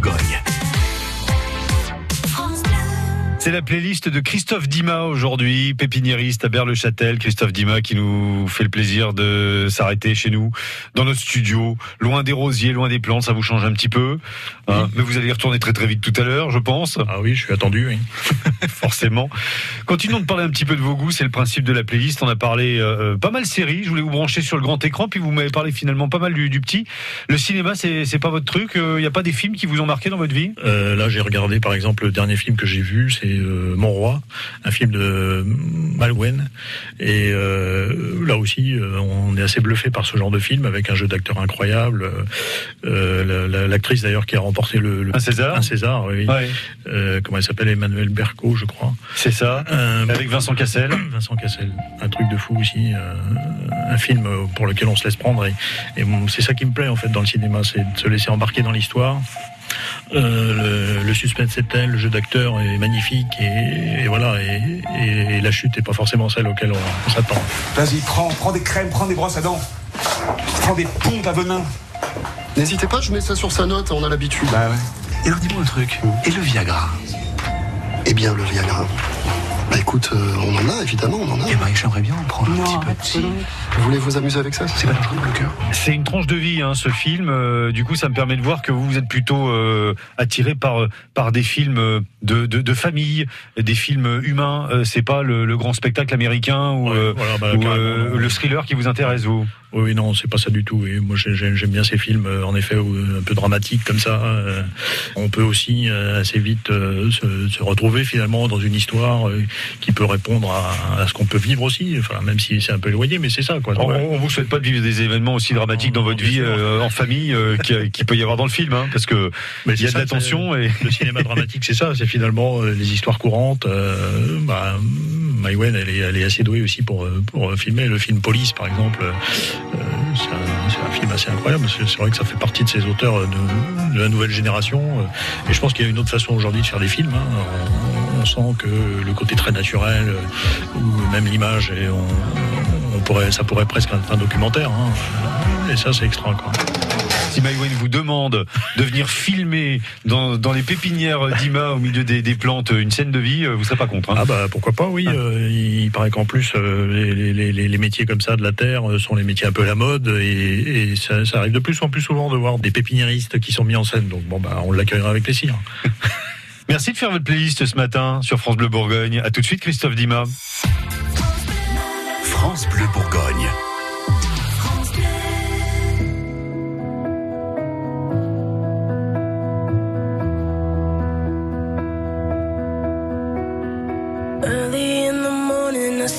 Bourgogne. 0.00 0.27
C'est 3.40 3.52
la 3.52 3.62
playlist 3.62 4.08
de 4.08 4.18
Christophe 4.20 4.68
Dima 4.68 5.04
aujourd'hui, 5.04 5.72
pépiniériste 5.72 6.44
à 6.44 6.48
Berle-Châtel. 6.48 7.18
Christophe 7.18 7.52
Dima 7.52 7.80
qui 7.80 7.94
nous 7.94 8.46
fait 8.48 8.64
le 8.64 8.68
plaisir 8.68 9.14
de 9.14 9.68
s'arrêter 9.70 10.14
chez 10.16 10.28
nous, 10.28 10.50
dans 10.96 11.04
notre 11.04 11.20
studio, 11.20 11.78
loin 12.00 12.24
des 12.24 12.32
rosiers, 12.32 12.72
loin 12.72 12.88
des 12.88 12.98
plantes. 12.98 13.22
Ça 13.22 13.32
vous 13.32 13.42
change 13.42 13.64
un 13.64 13.72
petit 13.72 13.88
peu. 13.88 14.18
hein. 14.66 14.90
mais 14.94 15.02
vous 15.02 15.16
allez 15.16 15.28
y 15.28 15.32
retourner 15.32 15.60
très 15.60 15.72
très 15.72 15.86
vite 15.86 16.00
tout 16.02 16.12
à 16.20 16.24
l'heure, 16.24 16.50
je 16.50 16.58
pense. 16.58 16.98
Ah 17.08 17.20
oui, 17.20 17.36
je 17.36 17.44
suis 17.44 17.54
attendu, 17.54 17.86
oui. 17.86 17.98
Forcément. 18.68 19.30
Continuons 19.86 20.20
de 20.20 20.26
parler 20.26 20.42
un 20.42 20.50
petit 20.50 20.64
peu 20.64 20.74
de 20.74 20.82
vos 20.82 20.96
goûts. 20.96 21.12
C'est 21.12 21.24
le 21.24 21.30
principe 21.30 21.64
de 21.64 21.72
la 21.72 21.84
playlist. 21.84 22.22
On 22.22 22.28
a 22.28 22.36
parlé 22.36 22.78
euh, 22.80 23.16
pas 23.16 23.30
mal 23.30 23.46
séries. 23.46 23.82
Je 23.84 23.88
voulais 23.88 24.02
vous 24.02 24.10
brancher 24.10 24.42
sur 24.42 24.56
le 24.56 24.62
grand 24.62 24.84
écran. 24.84 25.08
Puis 25.08 25.20
vous 25.20 25.30
m'avez 25.30 25.50
parlé 25.50 25.70
finalement 25.70 26.08
pas 26.08 26.18
mal 26.18 26.34
du, 26.34 26.50
du 26.50 26.60
petit. 26.60 26.84
Le 27.28 27.38
cinéma, 27.38 27.74
c'est 27.76 28.18
pas 28.18 28.30
votre 28.30 28.46
truc. 28.46 28.72
Il 28.74 28.96
n'y 28.96 29.06
a 29.06 29.10
pas 29.12 29.22
des 29.22 29.32
films 29.32 29.54
qui 29.54 29.66
vous 29.66 29.80
ont 29.80 29.86
marqué 29.86 30.10
dans 30.10 30.18
votre 30.18 30.34
vie? 30.34 30.50
Euh, 30.64 30.96
là, 30.96 31.08
j'ai 31.08 31.20
regardé 31.20 31.60
par 31.60 31.72
exemple 31.72 32.04
le 32.04 32.10
dernier 32.10 32.36
film 32.36 32.56
que 32.56 32.66
j'ai 32.66 32.82
vu, 32.82 33.10
c'est 33.10 33.27
euh, 33.36 33.74
Mon 33.76 33.90
Roi, 33.90 34.20
un 34.64 34.70
film 34.70 34.90
de 34.90 35.44
Malouine. 35.46 36.48
Et 37.00 37.30
euh, 37.32 38.24
là 38.26 38.36
aussi, 38.36 38.74
euh, 38.74 38.98
on 39.00 39.36
est 39.36 39.42
assez 39.42 39.60
bluffé 39.60 39.90
par 39.90 40.06
ce 40.06 40.16
genre 40.16 40.30
de 40.30 40.38
film 40.38 40.64
avec 40.66 40.88
un 40.90 40.94
jeu 40.94 41.06
d'acteur 41.08 41.38
incroyable. 41.40 42.10
Euh, 42.84 43.24
la- 43.24 43.48
la- 43.48 43.68
L'actrice 43.68 44.02
d'ailleurs 44.02 44.24
qui 44.26 44.36
a 44.36 44.40
remporté 44.40 44.78
le, 44.78 45.02
le- 45.02 45.14
Un 45.14 45.18
César 45.18 45.56
un 45.56 45.62
César, 45.62 46.04
oui. 46.06 46.26
Ouais. 46.26 46.48
Euh, 46.88 47.20
comment 47.22 47.38
elle 47.38 47.42
s'appelle? 47.44 47.68
Emmanuel 47.68 48.08
Berco, 48.08 48.54
je 48.56 48.64
crois. 48.64 48.94
C'est 49.14 49.32
ça. 49.32 49.64
Euh, 49.70 50.06
Avec 50.08 50.28
Vincent 50.28 50.54
Cassel. 50.54 50.90
Vincent 51.12 51.36
Cassel, 51.36 51.70
un 52.00 52.08
truc 52.08 52.28
de 52.30 52.36
fou 52.36 52.56
aussi, 52.58 52.92
euh, 52.94 53.14
un 53.90 53.98
film 53.98 54.26
euh, 54.26 54.46
pour 54.56 54.66
lequel 54.66 54.88
on 54.88 54.96
se 54.96 55.04
laisse 55.04 55.16
prendre 55.16 55.44
et, 55.46 55.52
et 55.96 56.04
bon, 56.04 56.28
c'est 56.28 56.42
ça 56.42 56.54
qui 56.54 56.64
me 56.64 56.72
plaît 56.72 56.88
en 56.88 56.96
fait 56.96 57.08
dans 57.08 57.20
le 57.20 57.26
cinéma, 57.26 57.60
c'est 57.64 57.80
de 57.80 57.98
se 57.98 58.08
laisser 58.08 58.30
embarquer 58.30 58.62
dans 58.62 58.72
l'histoire 58.72 59.20
Euh, 60.14 60.98
le, 61.02 61.02
le 61.06 61.14
suspense 61.14 61.56
est 61.58 61.68
tel, 61.68 61.90
le 61.90 61.98
jeu 61.98 62.08
d'acteur 62.08 62.60
est 62.60 62.78
magnifique 62.78 63.26
et, 63.40 64.04
et 64.04 64.08
voilà 64.08 64.40
et, 64.42 64.82
et- 65.00 65.36
et 65.36 65.40
la 65.40 65.50
chute 65.50 65.76
n'est 65.76 65.82
pas 65.82 65.92
forcément 65.92 66.28
celle 66.28 66.46
auquel 66.48 66.72
on, 66.72 66.76
on 67.06 67.10
s'attend. 67.10 67.40
Vas-y, 67.76 67.98
prends, 68.00 68.28
prends 68.28 68.52
des 68.52 68.62
crèmes, 68.62 68.88
prends 68.88 69.06
des 69.06 69.14
brosses 69.14 69.36
à 69.36 69.40
dents. 69.42 69.60
Prends 70.62 70.74
des 70.74 70.84
pompes 70.84 71.26
à 71.26 71.32
venin. 71.32 71.62
N'hésitez 72.56 72.86
pas, 72.86 73.00
je 73.00 73.12
mets 73.12 73.20
ça 73.20 73.36
sur 73.36 73.52
sa 73.52 73.66
note, 73.66 73.90
on 73.92 74.02
a 74.04 74.08
l'habitude. 74.08 74.48
Bah 74.50 74.68
ouais. 74.70 74.76
Et 75.24 75.28
alors 75.28 75.40
dis-moi 75.40 75.62
un 75.62 75.66
truc. 75.66 76.00
Et 76.24 76.30
le 76.30 76.40
Viagra? 76.40 76.88
Eh 78.06 78.14
bien, 78.14 78.32
le 78.34 78.42
Viagra. 78.44 78.86
Bah 79.70 79.76
écoute, 79.78 80.10
euh, 80.14 80.34
on 80.38 80.54
en 80.56 80.78
a, 80.78 80.82
évidemment, 80.82 81.18
on 81.20 81.30
en 81.32 81.40
a. 81.40 81.44
Eh 81.50 81.54
ben, 81.54 81.66
j'aimerais 81.74 82.00
bien 82.00 82.14
en 82.14 82.24
prendre 82.24 82.50
un 82.52 82.94
petit 82.94 83.20
peu. 83.20 83.26
Vous 83.76 83.82
voulez 83.82 83.98
vous 83.98 84.16
amuser 84.16 84.38
avec 84.38 84.54
ça 84.54 84.66
C'est 84.66 84.86
pas 84.86 84.94
dangereux, 84.94 85.16
le 85.26 85.38
cœur 85.38 85.52
C'est 85.72 85.94
une 85.94 86.04
tranche 86.04 86.26
de 86.26 86.36
vie, 86.36 86.62
hein, 86.62 86.74
ce 86.74 86.88
film. 86.88 87.28
Euh, 87.28 87.70
du 87.70 87.84
coup, 87.84 87.94
ça 87.94 88.08
me 88.08 88.14
permet 88.14 88.36
de 88.36 88.42
voir 88.42 88.62
que 88.62 88.72
vous, 88.72 88.84
vous 88.84 88.96
êtes 88.96 89.08
plutôt 89.08 89.48
euh, 89.48 89.94
attiré 90.16 90.54
par 90.54 90.86
par 91.12 91.32
des 91.32 91.42
films 91.42 92.02
de, 92.22 92.46
de, 92.46 92.60
de 92.62 92.74
famille, 92.74 93.26
des 93.58 93.74
films 93.74 94.20
humains. 94.24 94.68
Euh, 94.70 94.84
c'est 94.84 95.02
pas 95.02 95.22
le, 95.22 95.44
le 95.44 95.56
grand 95.56 95.74
spectacle 95.74 96.14
américain 96.14 96.72
ou, 96.72 96.90
euh, 96.90 97.12
voilà, 97.16 97.38
bah, 97.38 97.52
ou, 97.54 97.62
euh, 97.64 98.16
le 98.16 98.28
thriller 98.28 98.64
qui 98.64 98.74
vous 98.74 98.88
intéresse, 98.88 99.24
vous. 99.24 99.46
Oui, 99.72 99.82
oui, 99.82 99.94
non, 99.94 100.14
c'est 100.14 100.30
pas 100.30 100.38
ça 100.38 100.50
du 100.50 100.64
tout. 100.64 100.86
Et 100.86 100.98
moi, 101.00 101.14
j'ai- 101.16 101.34
j'ai- 101.34 101.54
j'aime 101.54 101.70
bien 101.70 101.84
ces 101.84 101.98
films, 101.98 102.26
euh, 102.26 102.42
en 102.44 102.56
effet, 102.56 102.74
euh, 102.76 103.18
un 103.18 103.22
peu 103.22 103.34
dramatiques 103.34 103.84
comme 103.84 103.98
ça. 103.98 104.20
Euh, 104.24 104.62
On 105.16 105.28
peut 105.28 105.42
aussi 105.42 105.88
assez 105.88 106.38
vite 106.38 106.68
se, 106.68 107.48
se 107.50 107.62
retrouver 107.62 108.04
finalement 108.04 108.48
dans 108.48 108.58
une 108.60 108.74
histoire 108.74 109.30
qui 109.80 109.92
peut 109.92 110.04
répondre 110.04 110.50
à, 110.50 111.02
à 111.02 111.06
ce 111.06 111.12
qu'on 111.12 111.26
peut 111.26 111.38
vivre 111.38 111.62
aussi. 111.62 111.96
Enfin, 111.98 112.20
même 112.22 112.38
si 112.38 112.60
c'est 112.62 112.72
un 112.72 112.78
peu 112.78 112.88
éloigné, 112.88 113.18
mais 113.18 113.28
c'est 113.30 113.42
ça, 113.42 113.58
quoi. 113.62 113.74
On, 113.78 114.14
on 114.14 114.18
vous 114.18 114.30
souhaite 114.30 114.48
pas 114.48 114.58
de 114.58 114.64
vivre 114.64 114.82
des 114.82 115.02
événements 115.02 115.34
aussi 115.34 115.54
dramatiques 115.54 115.92
dans 115.92 116.02
votre 116.02 116.22
vie 116.24 116.40
euh, 116.40 116.80
en 116.80 116.90
famille 116.90 117.32
euh, 117.34 117.56
qui, 117.58 117.74
qui 117.90 118.04
peut 118.04 118.16
y 118.16 118.22
avoir 118.22 118.36
dans 118.36 118.44
le 118.44 118.50
film, 118.50 118.72
hein, 118.72 118.86
parce 118.92 119.06
que 119.06 119.30
Mais 119.66 119.74
il 119.74 119.82
y 119.82 119.84
a 119.84 119.88
de 119.88 119.92
ça, 119.92 119.98
la 120.00 120.06
tension 120.06 120.54
c'est- 120.54 120.64
et 120.66 120.70
le 120.84 120.90
cinéma 120.90 121.22
dramatique, 121.22 121.64
c'est 121.64 121.74
ça. 121.74 121.92
C'est 121.96 122.06
finalement 122.06 122.62
les 122.62 122.92
histoires 122.92 123.18
courantes. 123.18 123.66
Euh, 123.66 124.38
bah, 124.42 124.78
Maïwen, 125.40 125.74
elle 125.76 125.88
est, 125.88 125.98
elle 125.98 126.16
est 126.16 126.24
assez 126.24 126.42
douée 126.42 126.62
aussi 126.62 126.82
pour 126.82 127.06
pour 127.26 127.54
filmer 127.56 127.86
le 127.86 127.98
film 127.98 128.20
Police, 128.20 128.52
par 128.52 128.66
exemple. 128.66 128.98
Euh, 129.74 129.78
c'est 130.16 130.28
un, 130.30 130.88
un 130.88 130.90
film 130.90 131.10
assez 131.12 131.30
incroyable. 131.30 131.66
C'est 131.68 131.98
vrai 131.98 132.10
que 132.10 132.16
ça 132.16 132.24
fait 132.24 132.38
partie 132.38 132.64
de 132.64 132.68
ces 132.68 132.84
auteurs 132.86 133.20
de, 133.20 133.94
de 133.94 134.00
la 134.00 134.08
nouvelle 134.08 134.30
génération. 134.30 134.80
Euh, 135.00 135.50
Et 135.50 135.52
je 135.54 135.60
pense 135.60 135.72
qu'il 135.72 135.84
y 135.84 135.88
a 135.88 135.90
une 135.90 135.98
autre 135.98 136.10
façon 136.10 136.34
aujourd'hui 136.34 136.62
de 136.62 136.66
faire 136.66 136.80
des 136.80 136.88
films. 136.88 137.12
hein. 137.14 137.42
On, 138.20 138.24
sent 138.24 138.54
que 138.58 138.66
le 138.66 139.12
côté 139.12 139.36
très 139.36 139.52
naturel, 139.52 140.08
euh, 140.08 140.78
ou 140.78 141.10
même 141.12 141.24
l'image, 141.26 141.72
ça 143.30 143.44
pourrait 143.44 143.64
presque 143.66 143.90
être 143.92 144.12
un 144.12 144.16
documentaire. 144.16 144.70
hein. 144.70 144.90
Et 145.72 145.76
ça, 145.76 145.92
c'est 145.92 146.04
extra. 146.04 146.34
Si 147.30 147.40
Maïwen 147.42 147.70
vous 147.74 147.88
demande 147.88 148.46
de 148.76 148.82
venir 148.82 149.08
filmer 149.08 149.80
dans, 150.04 150.36
dans 150.36 150.52
les 150.52 150.62
pépinières 150.62 151.28
d'Ima 151.36 151.70
au 151.70 151.78
milieu 151.78 152.02
des, 152.02 152.22
des 152.22 152.34
plantes 152.34 152.70
une 152.70 152.90
scène 152.90 153.10
de 153.10 153.18
vie, 153.18 153.44
euh, 153.44 153.54
vous 153.54 153.64
serez 153.64 153.76
pas 153.76 153.86
contre. 153.86 154.10
hein 154.10 154.14
Ah 154.18 154.24
bah 154.24 154.46
pourquoi 154.50 154.72
pas, 154.72 154.86
oui. 154.88 155.06
euh, 155.08 155.48
il 155.50 155.90
paraît 155.90 156.10
qu'en 156.10 156.24
plus 156.24 156.52
euh, 156.56 156.86
les, 157.14 157.32
les- 157.32 157.52
les- 157.52 157.68
les 157.68 157.78
métiers 157.78 158.06
comme 158.06 158.20
ça 158.20 158.36
de 158.36 158.42
la 158.42 158.52
terre 158.52 158.82
sont 158.98 159.14
les 159.14 159.22
métiers 159.24 159.46
un 159.46 159.52
peu 159.52 159.62
à 159.62 159.66
la 159.66 159.74
mode 159.74 160.08
et, 160.20 160.90
et 160.92 160.96
ça, 160.96 161.24
ça 161.24 161.38
arrive 161.38 161.52
de 161.52 161.58
plus 161.58 161.80
en 161.82 161.88
plus 161.88 162.00
souvent 162.02 162.30
de 162.30 162.36
voir 162.36 162.58
des 162.58 162.70
pépiniéristes 162.70 163.38
qui 163.40 163.52
sont 163.52 163.64
mis 163.64 163.76
en 163.76 163.84
scène. 163.84 164.08
Donc 164.08 164.22
bon 164.24 164.40
bah 164.40 164.62
on 164.64 164.72
l'accueillera 164.72 165.10
avec 165.10 165.22
plaisir. 165.22 165.54
Merci 166.68 166.92
de 166.92 166.96
faire 166.98 167.10
votre 167.10 167.24
playlist 167.24 167.64
ce 167.66 167.76
matin 167.76 168.20
sur 168.22 168.38
France 168.38 168.56
Bleu 168.56 168.68
Bourgogne. 168.68 169.20
À 169.24 169.30
tout 169.30 169.40
de 169.40 169.46
suite, 169.46 169.60
Christophe 169.60 169.94
Dima. 169.94 170.24
France 172.24 172.68
Bleu 172.70 172.84
Bourgogne. 172.92 173.46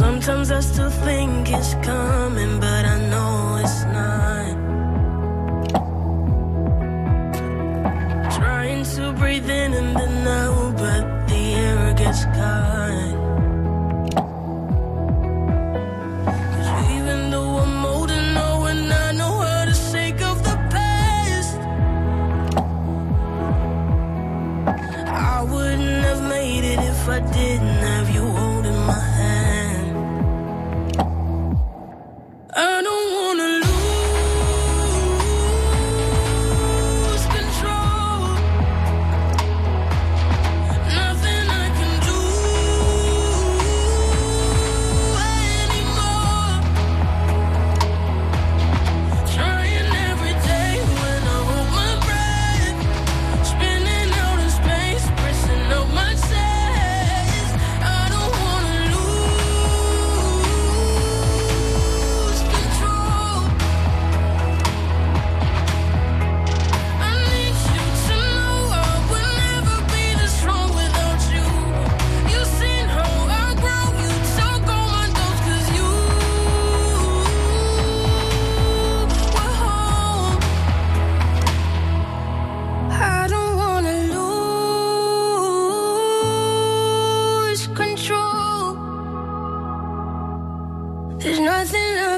Sometimes 0.00 0.50
I 0.50 0.60
still 0.60 0.88
think 0.88 1.50
it's 1.50 1.74
coming, 1.86 2.58
but 2.58 2.84
I 2.86 2.98
know 3.10 3.60
it's 3.62 3.84
not. 3.96 4.56
Trying 8.38 8.82
to 8.94 9.12
breathe 9.12 9.50
in 9.50 9.74
and 9.74 9.94
then 9.94 10.26
out, 10.26 10.72
but 10.78 11.04
the 11.28 11.42
air 11.66 11.92
gets 11.92 12.24
caught. 12.24 12.99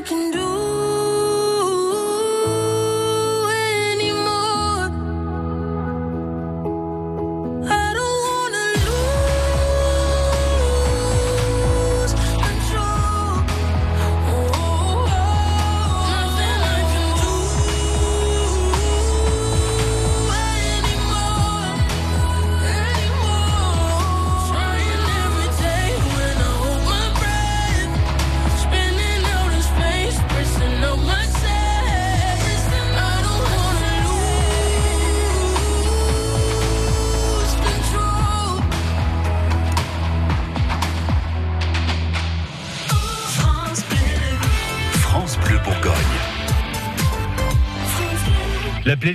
I 0.02 0.04
can 0.04 0.32
do 0.32 0.41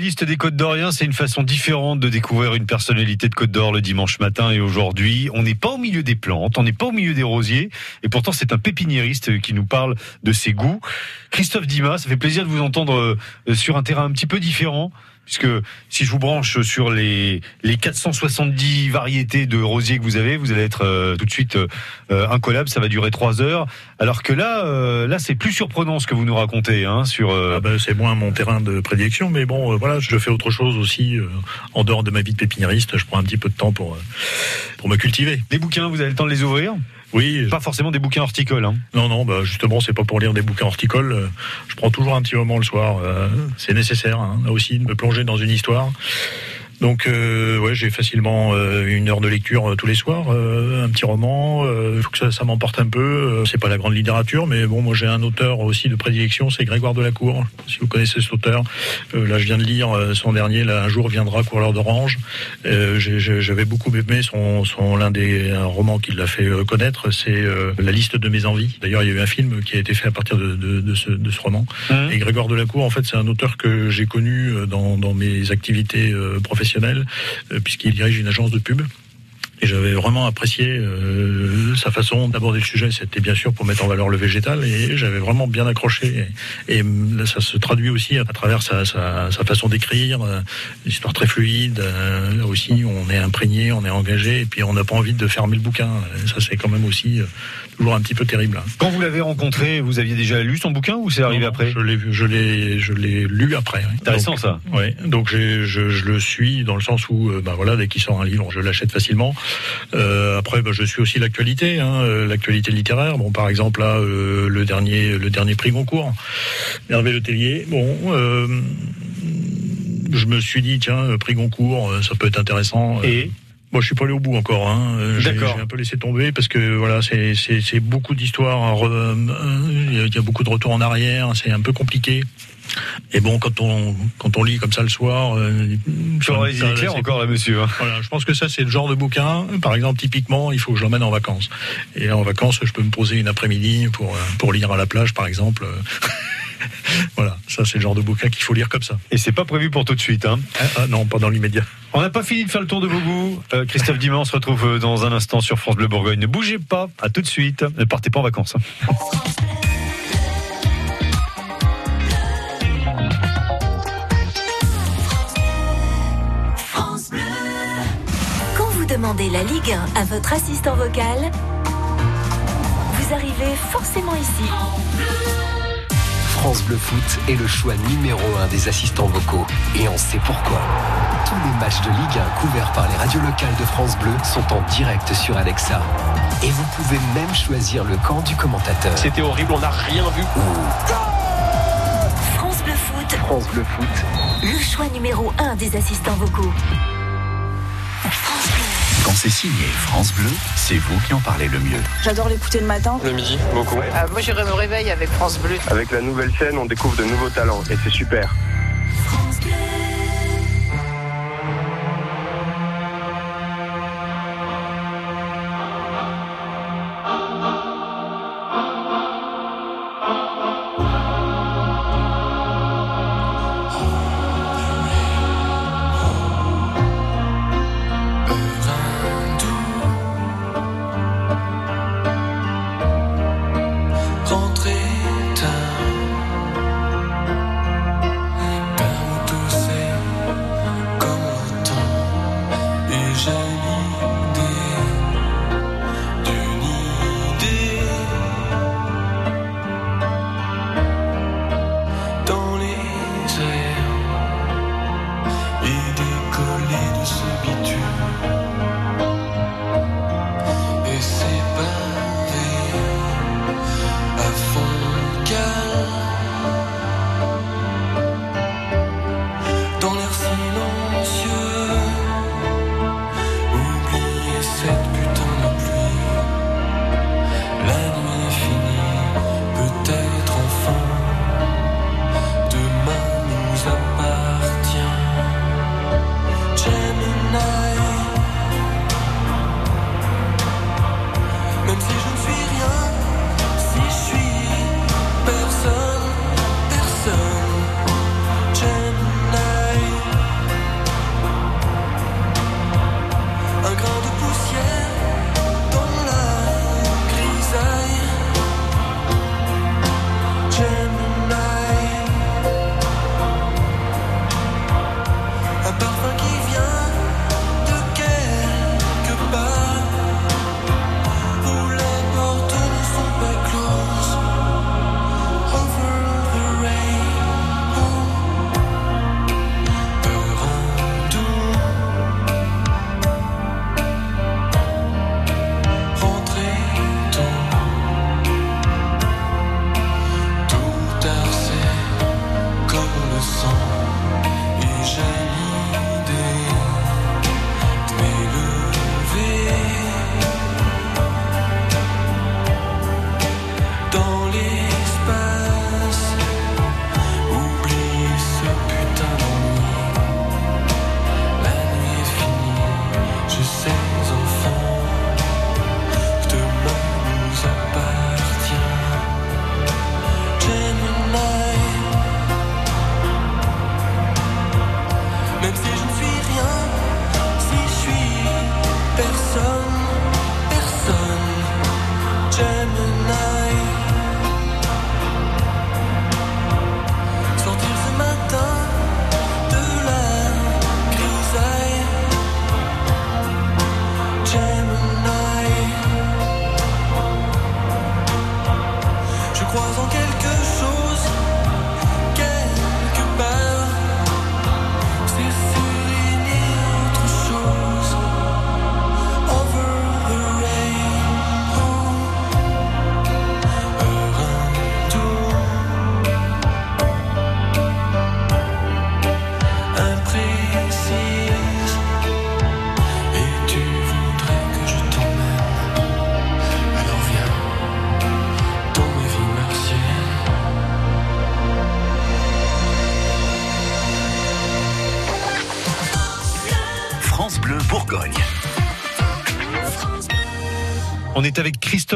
Playlist 0.08 0.24
des 0.24 0.38
Côtes 0.38 0.56
d'Orient, 0.56 0.94
c'est 0.94 1.04
une 1.04 1.12
façon 1.12 1.44
différente 1.44 2.00
de 2.00 2.08
découvrir 2.08 2.56
une 2.56 2.66
personnalité 2.66 3.28
de 3.28 3.36
Côte 3.36 3.52
d'Or 3.52 3.74
le 3.74 3.82
dimanche 3.82 4.20
matin 4.20 4.52
et 4.52 4.62
aujourd'hui. 4.62 5.30
On 5.34 5.44
n'est 5.44 5.54
pas 5.54 5.72
au 5.72 5.78
milieu 5.78 6.02
des 6.02 6.16
plantes, 6.16 6.58
on 6.58 6.64
n'est 6.64 6.72
pas 6.72 6.86
au 6.86 6.94
milieu 6.94 7.14
des 7.14 7.24
rosiers, 7.24 7.72
et 8.04 8.08
pourtant 8.08 8.32
c'est 8.32 8.54
un 8.54 8.58
pépiniériste 8.58 9.42
qui 9.42 9.54
nous 9.54 9.66
parle 9.66 9.96
de 10.24 10.32
ses 10.32 10.54
goûts. 10.54 10.80
Christophe 11.30 11.68
Dimas, 11.68 11.98
ça 11.98 12.08
fait 12.08 12.16
plaisir 12.16 12.46
de 12.46 12.48
vous 12.48 12.62
entendre 12.62 13.18
euh, 13.50 13.54
sur 13.54 13.76
un 13.76 13.84
terrain 13.84 14.06
un 14.06 14.12
petit 14.14 14.28
peu 14.28 14.40
différent. 14.40 14.94
Puisque 15.28 15.48
si 15.90 16.06
je 16.06 16.12
vous 16.12 16.20
branche 16.20 16.62
sur 16.62 16.90
les, 16.90 17.42
les 17.62 17.76
470 17.76 18.88
variétés 18.90 19.46
de 19.46 19.62
rosiers 19.62 19.98
que 19.98 20.04
vous 20.04 20.16
avez, 20.16 20.38
vous 20.38 20.54
allez 20.54 20.62
être 20.64 20.86
euh, 20.86 21.18
tout 21.18 21.26
de 21.26 21.32
suite 21.32 21.58
euh, 21.58 21.68
euh, 22.12 22.30
incollable, 22.30 22.70
ça 22.70 22.80
va 22.80 22.88
durer 22.88 23.12
trois 23.12 23.42
heures. 23.42 23.68
Alors 24.00 24.24
que 24.24 24.32
là, 24.32 24.64
euh, 24.64 25.06
là 25.06 25.20
c'est 25.20 25.36
plus 25.36 25.52
surprenant 25.52 26.00
ce 26.00 26.08
que 26.08 26.16
vous 26.16 26.24
nous 26.24 26.34
racontez. 26.36 26.86
Hein, 26.86 27.04
sur, 27.04 27.32
euh, 27.32 27.56
Ah 27.58 27.60
ben, 27.60 27.78
c'est 27.78 27.94
moins 27.94 28.16
mon 28.16 28.32
terrain 28.32 28.62
de 28.62 28.80
prédilection, 28.80 29.30
mais 29.30 29.46
bon, 29.46 29.74
euh, 29.74 29.76
voilà, 29.76 30.00
je 30.00 30.18
fais 30.18 30.32
autre 30.32 30.50
chose 30.50 30.78
aussi 30.78 31.18
euh, 31.18 31.28
en 31.74 31.84
dehors 31.84 32.04
de 32.04 32.12
ma 32.12 32.22
vie 32.22 32.32
de 32.32 32.38
pépiniériste. 32.38 32.98
Je 32.98 33.06
prends 33.06 33.20
un 33.20 33.24
petit 33.24 33.38
peu 33.38 33.50
de 33.50 33.56
temps 33.56 33.74
pour 33.74 33.96
euh, 33.96 34.02
pour 34.78 34.88
me 34.88 34.96
cultiver. 34.96 35.44
Les 35.52 35.60
bouquins, 35.60 35.90
vous 35.90 36.00
avez 36.00 36.12
le 36.12 36.16
temps 36.16 36.26
de 36.26 36.30
les 36.30 36.44
ouvrir? 36.44 36.74
Oui. 37.14 37.48
Pas 37.50 37.60
forcément 37.60 37.92
des 37.92 38.00
bouquins 38.00 38.22
horticoles. 38.22 38.66
Hein. 38.66 38.76
Non, 38.94 39.08
non, 39.08 39.24
bah 39.26 39.44
justement, 39.44 39.80
c'est 39.80 39.94
pas 39.94 40.04
pour 40.04 40.20
lire 40.20 40.34
des 40.34 40.42
bouquins 40.42 40.66
horticoles. 40.66 41.12
Euh, 41.14 41.28
Je 41.70 41.76
prends 41.76 41.90
toujours 41.90 42.16
un 42.16 42.22
petit 42.22 42.36
moment 42.36 42.58
le 42.58 42.64
soir. 42.64 42.98
euh, 43.04 43.30
c'est 43.58 43.74
nécessaire, 43.74 44.20
hein, 44.20 44.40
là 44.46 44.52
aussi, 44.52 44.78
de 44.80 44.84
me 44.88 44.96
plonger 44.96 45.24
dans 45.24 45.38
une 45.38 45.50
histoire. 45.50 45.90
Donc, 46.80 47.08
euh, 47.08 47.58
ouais, 47.58 47.74
j'ai 47.74 47.90
facilement 47.90 48.54
euh, 48.54 48.86
une 48.86 49.10
heure 49.10 49.20
de 49.22 49.28
lecture 49.28 49.72
euh, 49.72 49.76
tous 49.76 49.88
les 49.88 49.96
soirs, 49.96 50.28
euh, 50.30 50.86
un 50.86 50.90
petit 50.90 51.06
roman. 51.06 51.66
Il 51.96 52.02
faut 52.04 52.10
que 52.12 52.18
ça, 52.18 52.32
ça 52.32 52.44
m'emporte 52.44 52.80
un 52.80 52.86
peu. 52.86 53.00
Euh, 53.00 53.46
c'est 53.46 53.58
pas 53.60 53.68
la 53.70 53.78
grande 53.78 53.96
littérature, 53.96 54.46
mais 54.48 54.66
bon, 54.68 54.82
moi 54.82 54.94
j'ai 54.96 55.08
un 55.08 55.24
auteur 55.24 55.60
aussi 55.60 55.90
de 55.90 55.96
prédilection, 55.96 56.50
c'est 56.50 56.66
Grégoire 56.66 56.94
Delacour. 56.94 57.44
Si 57.68 57.80
vous 57.80 57.88
connaissez 57.88 58.22
cet 58.22 58.32
auteur, 58.34 58.64
Euh, 59.16 59.26
là 59.28 59.40
je 59.40 59.46
viens 59.46 59.58
de 59.58 59.64
lire 59.64 59.90
euh, 59.96 60.14
son 60.14 60.34
dernier, 60.34 60.64
là, 60.64 60.84
un 60.84 60.90
jour 60.90 61.08
viendra 61.10 61.44
couleur 61.44 61.74
d'orange. 61.74 62.18
Euh, 62.66 63.00
J'avais 63.00 63.66
beaucoup 63.66 63.96
aimé 63.96 64.22
son, 64.22 64.64
son 64.66 64.96
l'un 64.98 65.12
des 65.12 65.52
un 65.52 65.66
roman 65.66 65.98
qui 66.00 66.12
l'a 66.12 66.28
fait 66.28 66.46
euh, 66.46 66.64
connaître, 66.64 67.12
c'est 67.12 67.32
euh, 67.32 67.72
La 67.80 67.92
liste 67.92 68.16
de 68.18 68.30
mes 68.30 68.46
envies. 68.46 68.78
D'ailleurs, 68.82 69.04
il 69.04 69.10
y 69.10 69.12
a 69.12 69.16
eu 69.16 69.20
un 69.20 69.26
film 69.26 69.62
qui 69.64 69.78
a 69.78 69.80
été 69.80 69.94
fait 69.94 70.08
à 70.10 70.12
partir 70.12 70.38
de, 70.38 70.56
de, 70.56 70.82
de 70.82 70.96
ce, 70.96 71.10
de 71.12 71.32
ce 71.32 71.40
roman. 71.42 71.66
Et 72.12 72.18
Grégoire 72.18 72.48
Delacour, 72.48 72.84
en 72.84 72.90
fait, 72.90 73.06
c'est 73.06 73.18
un 73.18 73.28
auteur 73.28 73.58
que 73.58 73.90
j'ai 73.90 74.06
connu 74.06 74.50
euh, 74.50 74.66
dans, 74.66 74.98
dans 74.98 75.14
mes 75.14 75.52
activités 75.52 76.12
euh, 76.12 76.40
professionnelles, 76.40 76.67
euh, 76.76 77.60
puisqu'il 77.64 77.94
dirige 77.94 78.18
une 78.20 78.28
agence 78.28 78.52
de 78.52 78.60
pub. 78.60 78.82
Et 79.60 79.66
j'avais 79.66 79.94
vraiment 79.94 80.28
apprécié 80.28 80.68
euh, 80.68 81.76
sa 81.76 81.90
façon 81.90 82.30
d'aborder 82.30 82.60
le 82.60 82.66
sujet. 82.66 82.92
C'était 82.92 83.20
bien 83.20 83.34
sûr 83.34 83.54
pour 83.54 83.66
mettre 83.66 83.84
en 83.84 83.88
valeur 83.88 84.08
le 84.08 84.18
végétal, 84.18 84.64
et 84.64 84.96
j'avais 84.98 85.18
vraiment 85.18 85.48
bien 85.48 85.66
accroché. 85.66 86.28
Et, 86.68 86.84
ça 87.26 87.42
se 87.42 87.58
traduit 87.58 87.90
aussi 87.90 88.18
à 88.20 88.24
travers 88.24 88.62
sa, 88.62 88.84
façon 89.46 89.68
d'écrire, 89.68 90.22
euh, 90.22 90.42
histoire 90.86 91.14
très 91.14 91.26
fluide. 91.26 91.80
Euh, 91.80 92.36
là 92.38 92.46
aussi, 92.46 92.84
on 92.86 93.10
est 93.10 93.18
imprégné, 93.18 93.72
on 93.72 93.84
est 93.84 93.90
engagé, 93.90 94.42
et 94.42 94.46
puis 94.46 94.64
on 94.64 94.74
n'a 94.74 94.84
pas 94.84 94.96
envie 94.96 95.14
de 95.14 95.28
fermer 95.28 95.56
le 95.56 95.62
bouquin. 95.62 95.90
Ça, 96.28 96.36
c'est 96.40 96.56
quand 96.56 96.70
même 96.70 96.86
aussi 96.86 97.20
toujours 97.78 97.96
un 97.96 98.02
petit 98.02 98.14
peu 98.16 98.26
terrible. 98.26 98.58
hein. 98.58 98.70
Quand 98.80 98.90
vous 98.90 99.00
l'avez 99.02 99.22
rencontré, 99.22 99.82
vous 99.82 100.00
aviez 100.00 100.16
déjà 100.16 100.42
lu 100.44 100.58
son 100.58 100.72
bouquin 100.72 100.96
ou 100.96 101.10
c'est 101.10 101.22
arrivé 101.22 101.44
Non, 101.44 101.50
après 101.50 101.72
Je 101.72 101.80
l'ai 101.80 101.98
je 102.12 102.26
l'ai, 102.26 102.80
je 102.80 102.94
l'ai 102.94 103.26
lu 103.28 103.56
après. 103.56 103.84
oui. 103.90 103.98
Intéressant, 104.02 104.32
Donc, 104.32 104.40
ça. 104.40 104.60
Ouais. 104.74 104.96
Donc 105.06 105.30
je, 105.30 105.64
je 105.66 106.06
le 106.06 106.20
suis 106.20 106.64
dans 106.64 106.76
le 106.76 106.82
sens 106.82 107.08
où, 107.10 107.32
bah 107.44 107.54
voilà, 107.56 107.76
dès 107.76 107.88
qu'il 107.88 108.02
sort 108.02 108.22
un 108.22 108.26
livre, 108.26 108.50
je 108.52 108.60
l'achète 108.60 108.92
facilement. 108.92 109.34
Euh, 109.94 110.38
après, 110.40 110.62
bah, 110.62 110.72
je 110.74 110.84
suis 110.84 111.02
aussi 111.02 111.20
l'actualité, 111.20 111.80
hein, 111.80 112.02
euh, 112.02 112.28
l'actualité 112.28 112.72
littéraire. 112.72 113.18
Bon, 113.18 113.32
par 113.32 113.48
exemple 113.50 113.80
là, 113.82 113.98
euh, 113.98 114.48
le 114.50 114.66
dernier, 114.66 115.18
le 115.18 115.30
dernier 115.30 115.56
prix 115.56 115.72
Goncourt, 115.72 116.14
Hervé 116.90 117.12
Le 117.12 117.22
Tellier. 117.22 117.66
Bon. 117.68 117.96
euh, 118.08 118.48
je 120.14 120.26
me 120.26 120.40
suis 120.40 120.62
dit 120.62 120.80
tiens, 120.80 121.18
prix 121.20 121.34
Goncourt, 121.36 121.92
ça 122.02 122.16
peut 122.16 122.28
être 122.28 122.40
intéressant. 122.40 123.02
Et? 123.04 123.30
Moi, 123.72 123.82
je 123.82 123.88
suis 123.88 123.96
pas 123.96 124.06
allé 124.06 124.14
au 124.14 124.20
bout 124.20 124.36
encore. 124.36 124.68
Hein. 124.70 124.96
Euh, 125.00 125.20
J'ai 125.20 125.34
D'accord. 125.34 125.54
j'ai 125.56 125.62
un 125.62 125.68
peu 125.68 125.76
laissé 125.78 125.98
tomber 125.98 126.32
parce 126.32 126.48
que 126.48 126.76
voilà, 126.76 127.02
c'est 127.02 127.80
beaucoup 127.80 128.16
d'histoires. 128.16 128.76
re- 128.76 128.90
euh, 128.92 129.16
Il 129.70 129.94
y 129.96 130.00
a- 130.02 130.06
il 130.06 130.22
beaucoup 130.22 130.44
de 130.44 130.50
retours 130.50 130.72
en 130.72 130.82
arrière. 130.82 131.32
C'est 131.36 131.52
un 131.52 131.62
peu 131.62 131.74
compliqué. 131.74 132.24
Et 133.14 133.22
bon, 133.22 133.40
quand 133.40 133.62
on 133.62 133.96
quand 134.18 134.36
on 134.36 134.44
lit 134.44 134.58
comme 134.58 134.74
ça 134.74 134.82
le 134.84 134.90
soir, 134.90 135.38
euh, 135.38 135.50
table, 136.60 136.74
claires 136.76 136.92
c'est- 136.92 136.98
encore 136.98 137.20
là, 137.20 137.26
monsieur. 137.26 137.62
hein. 137.62 137.68
Voilà, 137.80 138.02
je 138.02 138.10
pense 138.10 138.26
que 138.26 138.34
ça 138.34 138.50
c'est 138.50 138.64
le 138.64 138.70
genre 138.70 138.90
de 138.90 138.96
bouquin. 138.96 139.46
Par 139.62 139.74
exemple, 139.74 140.00
typiquement, 140.00 140.52
il 140.52 140.60
faut 140.60 140.74
que 140.74 140.78
je 140.78 140.84
l'emmène 140.84 141.04
en 141.04 141.10
vacances. 141.10 141.50
Et 141.96 142.12
en 142.12 142.24
vacances, 142.24 142.60
je 142.62 142.72
peux 142.74 142.84
me 142.84 142.90
poser 142.90 143.18
une 143.18 143.30
après-midi 143.30 143.88
pour 143.94 144.14
euh, 144.14 144.20
pour 144.38 144.52
lire 144.52 144.72
à 144.72 144.78
la 144.78 144.86
plage, 144.86 145.14
par 145.14 145.28
exemple. 145.28 145.66
voilà, 147.16 147.38
ça 147.48 147.64
c'est 147.66 147.76
le 147.76 147.82
genre 147.82 147.96
de 147.96 148.02
bouquin 148.02 148.30
qu'il 148.30 148.44
faut 148.44 148.54
lire 148.54 148.70
comme 148.70 148.84
ça. 148.84 148.98
Et 149.12 149.18
c'est 149.18 149.32
pas 149.32 149.46
prévu 149.46 149.70
pour 149.70 149.86
tout 149.86 149.96
de 149.96 150.02
suite. 150.02 150.26
Hein. 150.26 150.40
Ah, 150.60 150.64
ah, 150.78 150.88
non, 150.88 151.06
pas 151.06 151.20
dans 151.20 151.30
l'immédiat. 151.30 151.64
On 151.94 152.02
n'a 152.02 152.10
pas 152.10 152.24
fini 152.24 152.46
de 152.46 152.52
faire 152.52 152.62
le 152.62 152.68
tour 152.68 152.82
de 152.82 152.88
vos 152.88 153.00
goûts. 153.00 153.44
Euh, 153.54 153.66
Christophe 153.66 153.98
Diman 153.98 154.26
se 154.26 154.34
retrouve 154.34 154.66
euh, 154.66 154.80
dans 154.80 155.06
un 155.06 155.12
instant 155.12 155.42
sur 155.42 155.58
France 155.58 155.76
Bleu 155.76 155.88
Bourgogne. 155.88 156.20
Ne 156.20 156.28
bougez 156.28 156.60
pas, 156.60 156.88
à 157.02 157.10
tout 157.10 157.22
de 157.22 157.28
suite. 157.28 157.64
Ne 157.78 157.86
partez 157.86 158.10
pas 158.10 158.20
en 158.20 158.24
vacances. 158.24 158.56
France 166.56 167.10
Bleu. 167.10 167.22
Quand 168.58 168.70
vous 168.72 168.86
demandez 168.86 169.30
la 169.30 169.44
Ligue 169.44 169.72
1 169.96 170.00
à 170.00 170.06
votre 170.06 170.34
assistant 170.34 170.76
vocal, 170.76 171.32
vous 172.94 173.14
arrivez 173.14 173.56
forcément 173.72 174.16
ici. 174.16 175.27
France 176.38 176.62
Bleu 176.64 176.78
Foot 176.78 177.20
est 177.28 177.36
le 177.36 177.48
choix 177.48 177.74
numéro 177.90 178.22
un 178.42 178.48
des 178.48 178.68
assistants 178.68 179.08
vocaux. 179.08 179.46
Et 179.76 179.90
on 179.90 179.98
sait 179.98 180.20
pourquoi. 180.24 180.60
Tous 181.26 181.36
les 181.36 181.60
matchs 181.60 181.82
de 181.82 181.90
Ligue 181.90 182.22
1 182.38 182.40
couverts 182.40 182.72
par 182.74 182.88
les 182.88 182.96
radios 182.96 183.22
locales 183.22 183.56
de 183.60 183.66
France 183.66 183.98
Bleu 183.98 184.12
sont 184.24 184.54
en 184.54 184.62
direct 184.72 185.14
sur 185.14 185.36
Alexa. 185.36 185.82
Et 186.44 186.50
vous 186.50 186.64
pouvez 186.76 187.00
même 187.16 187.34
choisir 187.34 187.84
le 187.84 187.98
camp 187.98 188.22
du 188.22 188.36
commentateur. 188.36 188.98
C'était 188.98 189.22
horrible, 189.22 189.52
on 189.54 189.60
n'a 189.60 189.72
rien 189.72 190.04
vu. 190.16 190.24
France 192.36 192.64
Bleu 192.64 192.74
Foot, 192.74 193.12
France 193.14 193.48
Bleu 193.52 193.64
Foot. 193.64 193.88
le 194.44 194.60
choix 194.60 194.88
numéro 194.90 195.34
1 195.40 195.56
des 195.56 195.76
assistants 195.76 196.16
vocaux. 196.16 196.54
Quand 199.08 199.14
c'est 199.14 199.30
signé 199.30 199.64
France 199.86 200.12
Bleu, 200.12 200.30
c'est 200.58 200.76
vous 200.76 201.00
qui 201.08 201.14
en 201.14 201.22
parlez 201.22 201.48
le 201.48 201.60
mieux. 201.60 201.80
J'adore 202.04 202.28
l'écouter 202.28 202.60
le 202.60 202.66
matin. 202.66 203.00
Le 203.06 203.14
midi, 203.14 203.40
beaucoup. 203.54 203.76
moi, 203.76 204.20
je 204.20 204.34
me 204.34 204.54
réveille 204.54 204.92
avec 204.92 205.08
France 205.12 205.40
Bleu. 205.40 205.56
Avec 205.68 205.92
la 205.92 206.02
nouvelle 206.02 206.30
scène, 206.38 206.58
on 206.58 206.66
découvre 206.66 206.98
de 206.98 207.06
nouveaux 207.06 207.30
talents 207.30 207.64
et 207.72 207.78
c'est 207.82 207.90
super. 207.90 208.36
Rentrer 209.10 209.50
tard 209.50 209.87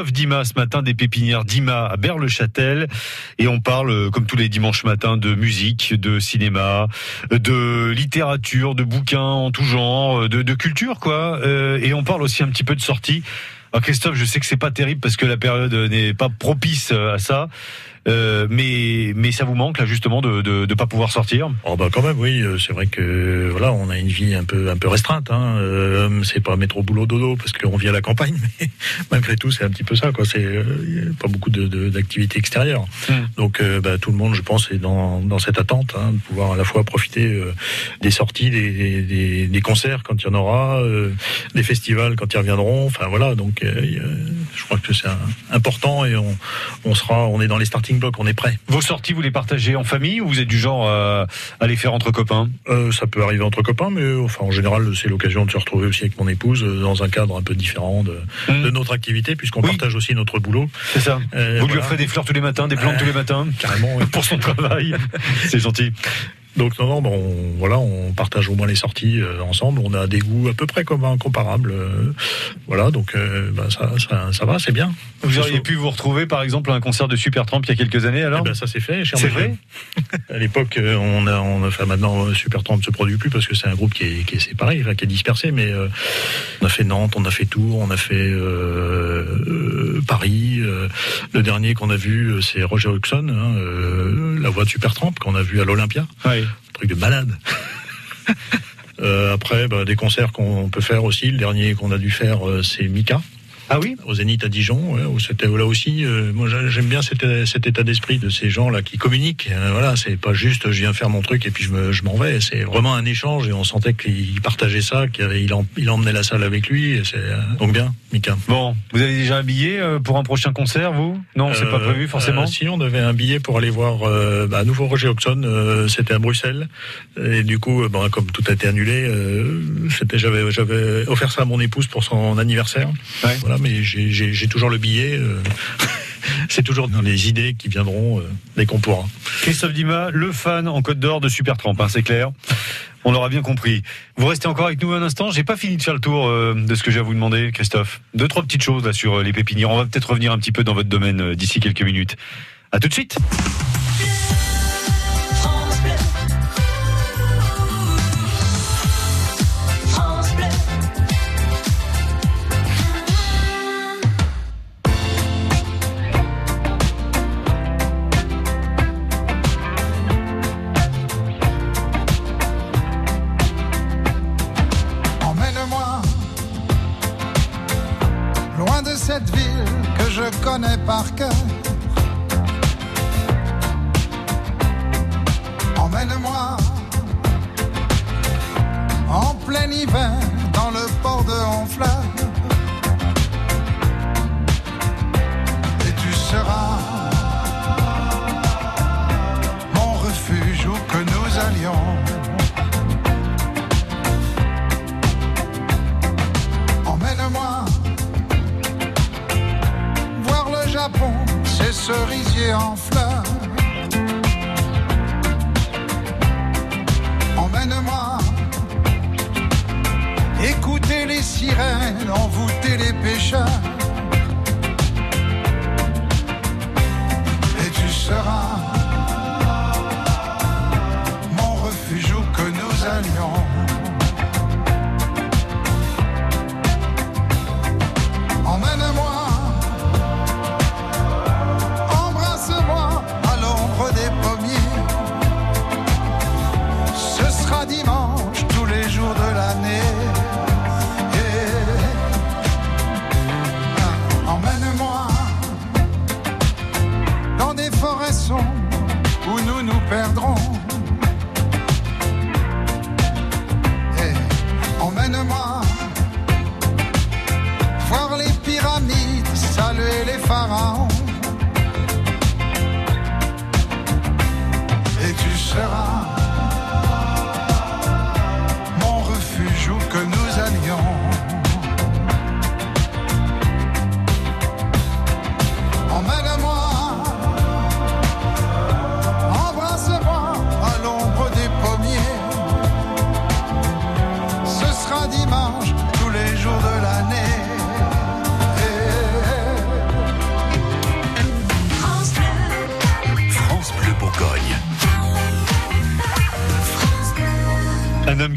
Christophe 0.02 0.14
Dima 0.14 0.44
ce 0.46 0.54
matin 0.56 0.82
des 0.82 0.96
pépinières 0.96 1.46
Dima 1.46 1.86
à 1.86 1.96
Berle-Châtel 1.96 2.88
et 3.38 3.48
on 3.48 3.60
parle, 3.60 3.92
euh, 3.92 4.10
comme 4.10 4.26
tous 4.26 4.36
les 4.36 4.50
dimanches 4.50 4.84
matins, 4.84 5.16
de 5.16 5.36
musique, 5.36 5.94
de 5.94 6.20
cinéma, 6.20 6.88
de 7.30 7.92
littérature, 7.92 8.74
de 8.74 8.84
bouquins 8.84 9.22
en 9.22 9.52
tout 9.52 9.64
genre, 9.64 10.28
de, 10.28 10.42
de 10.42 10.54
culture 10.56 11.00
quoi. 11.00 11.40
Euh, 11.44 11.80
et 11.84 11.94
on 11.94 12.04
parle 12.04 12.24
aussi 12.24 12.42
un 12.42 12.48
petit 12.48 12.64
peu 12.64 12.74
de 12.74 12.82
sortie. 12.82 13.22
Alors 13.74 13.84
Christophe, 13.84 14.16
je 14.16 14.26
sais 14.26 14.40
que 14.40 14.48
c'est 14.48 14.58
pas 14.58 14.72
terrible 14.72 15.02
parce 15.02 15.18
que 15.18 15.28
la 15.28 15.38
période 15.38 15.74
n'est 15.74 16.16
pas 16.16 16.30
propice 16.30 16.92
à 16.92 17.20
ça. 17.20 17.48
Euh, 18.08 18.48
mais 18.50 19.14
mais 19.16 19.32
ça 19.32 19.46
vous 19.46 19.54
manque 19.54 19.78
là 19.78 19.86
justement 19.86 20.22
de 20.22 20.42
de, 20.42 20.66
de 20.66 20.74
pas 20.74 20.88
pouvoir 20.88 21.12
sortir? 21.12 21.52
Oh 21.66 21.76
bah 21.78 21.90
quand 21.92 22.02
même 22.02 22.18
oui, 22.18 22.42
euh, 22.42 22.58
c'est 22.58 22.74
vrai 22.74 22.88
que 22.88 23.50
voilà, 23.52 23.72
on 23.74 23.90
a 23.92 23.98
une 24.00 24.08
vie 24.08 24.34
un 24.34 24.44
peu 24.44 24.72
un 24.72 24.78
peu 24.78 24.88
restreinte. 24.88 25.30
Hein. 25.30 25.58
Euh, 25.60 26.24
c'est 26.24 26.40
pas 26.40 26.56
métro 26.56 26.82
boulot 26.82 27.06
dodo 27.06 27.36
parce 27.36 27.52
qu'on 27.52 27.78
vit 27.78 27.90
à 27.90 27.92
la 27.92 28.02
campagne, 28.02 28.34
mais 28.60 28.70
malgré 29.12 29.36
tout 29.36 29.52
c'est 29.52 29.64
un 29.66 29.70
petit 29.70 29.84
peu 29.84 29.96
ça 29.96 30.12
quoi. 30.12 30.26
C'est 30.26 30.44
euh, 30.44 31.14
pas 31.20 31.28
beaucoup 31.28 31.52
de 31.52 31.90
d'activités 31.90 32.40
extérieures. 32.40 32.86
Donc 33.38 33.62
euh, 33.62 33.80
bah, 33.82 34.00
tout 34.00 34.10
le 34.12 34.18
monde, 34.18 34.34
je 34.34 34.42
pense, 34.42 34.72
est 34.72 34.80
dans 34.80 35.20
dans 35.22 35.38
cette 35.40 35.60
attente 35.60 35.94
hein, 35.96 36.14
de 36.14 36.18
pouvoir 36.20 36.54
à 36.54 36.56
la 36.58 36.64
fois 36.64 36.84
profiter 36.84 37.40
des 38.02 38.12
sorties, 38.12 38.50
des, 38.50 38.72
des, 38.72 39.02
des- 39.04 39.48
des 39.48 39.62
concerts 39.62 40.02
quand 40.04 40.22
il 40.24 40.26
y 40.26 40.30
en 40.30 40.34
aura, 40.34 40.82
des 41.54 41.64
festivals 41.64 42.16
quand 42.16 42.34
ils 42.34 42.38
reviendront. 42.38 42.88
Enfin 42.88 43.08
voilà, 43.10 43.36
donc 43.36 43.64
je 43.64 44.64
crois 44.64 44.78
que 44.80 44.92
c'est 44.94 45.08
important 45.52 46.04
et 46.06 46.16
on 46.16 46.36
on 46.86 46.96
sera, 46.96 47.28
on 47.28 47.42
est 47.42 47.48
dans 47.48 47.58
les 47.60 47.66
starting 47.66 47.91
blocks, 48.00 48.16
on 48.20 48.28
est 48.28 48.34
prêt. 48.34 48.58
Vos 48.68 48.82
sorties, 48.82 49.14
vous 49.14 49.22
les 49.22 49.32
partagez 49.32 49.76
en 49.76 49.84
famille 49.84 50.22
ou 50.22 50.28
vous 50.28 50.40
êtes 50.40 50.48
du 50.48 50.60
genre 50.60 50.88
à, 50.88 51.28
à 51.60 51.68
les 51.68 51.76
faire 51.76 51.94
entre 51.94 52.12
copains? 52.12 52.50
Euh, 52.70 52.92
ça 52.92 53.08
peut 53.08 53.24
arriver 53.24 53.44
entre 53.44 53.62
copains, 53.62 53.90
mais 53.92 54.02
euh, 54.02 54.22
enfin 54.24 54.46
en 54.46 54.52
général 54.52 54.94
c'est 54.96 55.08
l'occasion 55.10 55.46
de 55.46 55.52
se 55.52 55.58
retrouver 55.58 55.88
aussi 55.88 56.02
avec 56.04 56.18
mon 56.20 56.28
épouse 56.28 56.64
euh, 56.64 56.82
dans 56.82 57.04
un 57.04 57.10
cadre 57.10 57.38
un 57.38 57.42
peu 57.42 57.56
différent 57.56 58.04
de, 58.04 58.20
de 58.54 58.70
notre 58.70 58.94
activité, 58.94 59.36
puisqu'on 59.36 59.62
partage 59.62 59.96
aussi 59.96 60.14
notre 60.16 60.40
boulot. 60.40 60.70
C'est 60.94 61.00
ça. 61.02 61.20
Euh, 61.34 61.60
vous 61.62 61.68
lui 61.68 61.78
offrez 61.78 61.98
des 61.98 62.08
fleurs 62.08 62.26
tous 62.26 62.34
les 62.34 62.42
matins, 62.42 62.68
des 62.68 62.76
plantes 62.76 62.96
Euh, 62.96 63.00
tous 63.00 63.06
les 63.06 63.14
matins 63.14 63.48
Carrément. 63.60 63.96
oui. 63.98 64.06
pour 64.12 64.26
son 64.26 64.38
travail. 64.38 64.96
C'est 65.48 65.60
gentil. 65.60 65.92
Donc 66.58 66.78
non, 66.80 66.88
non, 66.88 67.02
bon, 67.02 67.14
on- 67.14 67.58
voilà, 67.60 67.80
on 67.80 68.12
partage 68.14 68.50
au 68.50 68.56
moins 68.56 68.68
les 68.68 68.76
sorties 68.76 69.22
euh, 69.22 69.42
ensemble. 69.42 69.82
On 69.86 69.94
a 69.94 70.06
des 70.08 70.20
goûts 70.20 70.50
à 70.50 70.54
peu 70.54 70.66
près 70.68 70.84
communs, 70.84 71.18
comparables. 71.18 71.72
euh, 71.72 72.14
voilà, 72.68 72.92
donc 72.92 73.16
euh, 73.16 73.52
bah, 73.54 73.68
ça, 73.70 73.92
ça, 73.98 74.30
ça 74.34 74.46
va, 74.46 74.60
c'est 74.60 74.72
bien. 74.74 74.94
Vous 75.24 75.40
auriez 75.40 75.60
pu 75.62 75.76
vous 75.76 75.90
retrouver 75.90 76.26
par 76.26 76.42
exemple 76.44 76.72
à 76.72 76.74
un 76.74 76.82
concert 76.82 77.08
de 77.08 77.16
Supertramp 77.16 77.62
il 77.64 77.70
y 77.70 77.72
a 77.72 77.76
quelques 77.76 78.06
années 78.06 78.24
alors 78.24 78.42
Eh 78.44 78.50
ben, 78.50 78.54
ça 78.54 78.68
s'est 78.68 78.80
fait. 78.80 79.06
cher 79.06 79.18
C'est 79.20 79.28
vrai 79.30 79.56
À 80.34 80.38
l'époque, 80.38 80.78
on 80.82 81.28
a, 81.28 81.40
on 81.40 81.64
a, 81.64 81.68
enfin 81.68 81.86
maintenant, 81.86 82.34
Supertramp 82.34 82.78
ne 82.78 82.82
se 82.84 82.92
produit 82.92 83.18
plus 83.18 83.30
parce 83.30 83.48
que 83.48 83.56
c'est 83.56 83.68
un 83.68 83.76
groupe 83.76 83.94
qui 83.94 84.04
est, 84.04 84.26
qui 84.26 84.36
est 84.36 84.40
séparé, 84.40 84.80
enfin, 84.82 84.94
qui 84.96 85.06
est 85.06 85.08
dispersé. 85.08 85.52
Mais 85.52 85.72
on 86.62 86.66
a 86.66 86.70
fait 86.70 86.84
Nantes, 86.84 87.14
on 87.16 87.24
a 87.26 87.32
fait 87.32 87.46
Tours, 87.46 87.78
on 87.80 87.90
a 87.92 87.98
fait 87.98 88.34
Paris. 90.08 90.62
le 91.34 91.42
dernier 91.44 91.74
qu'on 91.74 91.90
a 91.90 91.96
vu, 91.96 92.42
c'est 92.42 92.64
Roger 92.64 92.90
Hodgson, 92.90 93.28
hein, 93.30 94.40
la 94.42 94.50
voix 94.50 94.64
de 94.66 94.70
Supertramp 94.70 95.14
qu'on 95.20 95.36
a 95.36 95.42
vu 95.44 95.62
à 95.62 95.66
l'Olympia. 95.66 96.06
Un 96.44 96.74
truc 96.74 96.90
de 96.90 96.96
malade. 96.96 97.32
Euh, 99.04 99.34
après, 99.34 99.68
bah, 99.68 99.84
des 99.84 99.96
concerts 99.96 100.32
qu'on 100.32 100.70
peut 100.70 100.80
faire 100.80 101.04
aussi. 101.04 101.32
Le 101.32 101.40
dernier 101.40 101.74
qu'on 101.74 101.92
a 101.92 101.98
dû 101.98 102.12
faire, 102.12 102.48
euh, 102.48 102.62
c'est 102.62 102.88
Mika. 102.88 103.20
Ah 103.74 103.80
oui 103.80 103.96
Au 104.06 104.14
Zénith 104.14 104.44
à 104.44 104.50
Dijon, 104.50 104.96
ouais, 104.96 105.04
où 105.06 105.18
c'était 105.20 105.48
là 105.48 105.66
aussi. 105.66 106.04
euh, 106.04 106.34
moi, 106.34 106.50
j'a- 106.50 106.68
j'aime 106.68 106.88
bien 106.88 107.02
cet, 107.02 107.24
cet 107.46 107.68
état 107.68 107.84
d'esprit 107.84 108.18
de 108.20 108.30
ces 108.30 108.50
gens-là 108.50 108.82
qui 108.82 108.98
communiquent. 108.98 109.50
Euh, 109.52 109.70
voilà, 109.72 109.96
c'est 109.96 110.18
pas 110.20 110.34
juste 110.34 110.70
je 110.72 110.80
viens 110.82 110.92
faire 110.94 111.10
mon 111.10 111.22
truc 111.22 111.46
et 111.46 111.52
puis 111.52 111.64
je 111.64 111.70
me- 111.72 111.92
je 111.94 112.04
m'en 112.04 112.16
vais. 112.18 112.42
C'est 112.42 112.64
vraiment 112.64 112.94
un 112.96 113.06
échange 113.06 113.48
et 113.48 113.54
on 113.54 113.64
sentait 113.64 113.94
qu'il 113.94 114.42
partageait 114.42 114.82
ça, 114.82 115.08
qu'il 115.08 115.24
avait- 115.24 115.42
il, 115.44 115.54
en- 115.54 115.66
il 115.78 115.90
emmenait 115.90 116.12
la 116.12 116.24
salle 116.24 116.44
avec 116.44 116.68
lui. 116.68 116.92
Et 116.98 117.04
c'est 117.06 117.16
euh, 117.18 117.38
donc 117.60 117.72
bien, 117.72 117.94
Mika. 118.12 118.38
Bon, 118.50 118.76
vous 118.92 119.02
avez 119.02 119.14
déjà 119.16 119.38
un 119.38 119.44
billet 119.44 119.80
euh, 119.80 120.00
pour 120.00 120.18
un 120.18 120.24
prochain 120.24 120.52
concert, 120.52 120.92
vous? 120.92 121.18
Non, 121.38 121.54
c'est 121.54 121.66
pas 121.70 121.78
Euh, 121.78 121.90
prévu 121.92 122.08
forcément. 122.10 122.44
euh, 122.44 122.48
si 122.48 122.68
on 122.68 122.82
avait 122.82 123.00
un 123.00 123.14
billet 123.14 123.40
pour 123.40 123.58
aller 123.58 123.70
voir 123.70 124.04
euh, 124.04 124.48
bah, 124.48 124.60
à 124.60 124.64
nouveau 124.66 124.88
Roger 124.88 125.08
Hodgson, 125.08 125.42
euh, 125.46 125.88
c'était 125.88 126.14
à 126.14 126.20
Bruxelles. 126.20 126.68
Et 127.24 127.44
du 127.44 127.58
coup, 127.60 127.88
bah, 127.90 128.08
comme 128.12 128.26
tout 128.32 128.44
a 128.50 128.52
été 128.52 128.68
annulé, 128.68 129.06
euh, 129.08 129.62
c'était 129.98 130.18
j'avais 130.20 130.50
j'avais 130.52 131.08
offert 131.08 131.32
ça 131.32 131.44
à 131.44 131.46
mon 131.46 131.60
épouse 131.62 131.88
pour 131.88 132.04
son 132.04 132.38
anniversaire. 132.38 132.90
Voilà, 133.42 133.58
mais 133.62 133.84
j'ai- 133.84 134.48
toujours 134.48 134.70
le 134.70 134.78
billet. 134.78 135.16
euh, 135.18 135.42
c'est 136.50 136.64
toujours 136.64 136.88
dans 136.88 137.02
les 137.02 137.30
idées 137.30 137.56
qui 137.58 137.68
viendront 137.70 138.20
euh, 138.20 138.24
dès 138.58 138.66
qu'on 138.66 138.80
pourra. 138.80 139.06
Christophe 139.42 139.74
Dima, 139.74 140.10
le 140.12 140.32
fan 140.32 140.68
en 140.68 140.82
Côte 140.82 141.00
d'Or 141.00 141.22
de 141.22 141.30
Supertramp, 141.30 141.76
hein, 141.80 141.88
c'est 141.90 142.04
clair. 142.04 142.32
On 143.04 143.12
l'aura 143.12 143.30
bien 143.30 143.42
compris. 143.42 143.82
Vous 144.18 144.28
restez 144.28 144.48
encore 144.48 144.68
avec 144.68 144.82
nous 144.84 144.92
un 144.94 145.02
instant. 145.02 145.32
J'ai 145.32 145.44
pas 145.44 145.58
fini 145.58 145.78
de 145.78 145.82
faire 145.82 145.96
le 145.96 146.00
tour 146.00 146.28
euh, 146.28 146.54
de 146.56 146.76
ce 146.76 146.84
que 146.84 146.92
j'ai 146.92 147.00
à 147.00 147.04
vous 147.04 147.14
demander, 147.16 147.52
Christophe. 147.52 148.02
Deux 148.14 148.28
trois 148.28 148.44
petites 148.44 148.62
choses 148.64 148.92
sur 148.92 149.24
les 149.24 149.34
pépinières. 149.34 149.72
On 149.72 149.78
va 149.78 149.86
peut-être 149.86 150.10
revenir 150.12 150.32
un 150.32 150.38
petit 150.38 150.52
peu 150.52 150.64
dans 150.64 150.74
votre 150.76 150.90
domaine 150.90 151.34
d'ici 151.34 151.60
quelques 151.60 151.82
minutes. 151.82 152.16
À 152.72 152.80
tout 152.80 152.88
de 152.88 152.94
suite. 152.94 153.18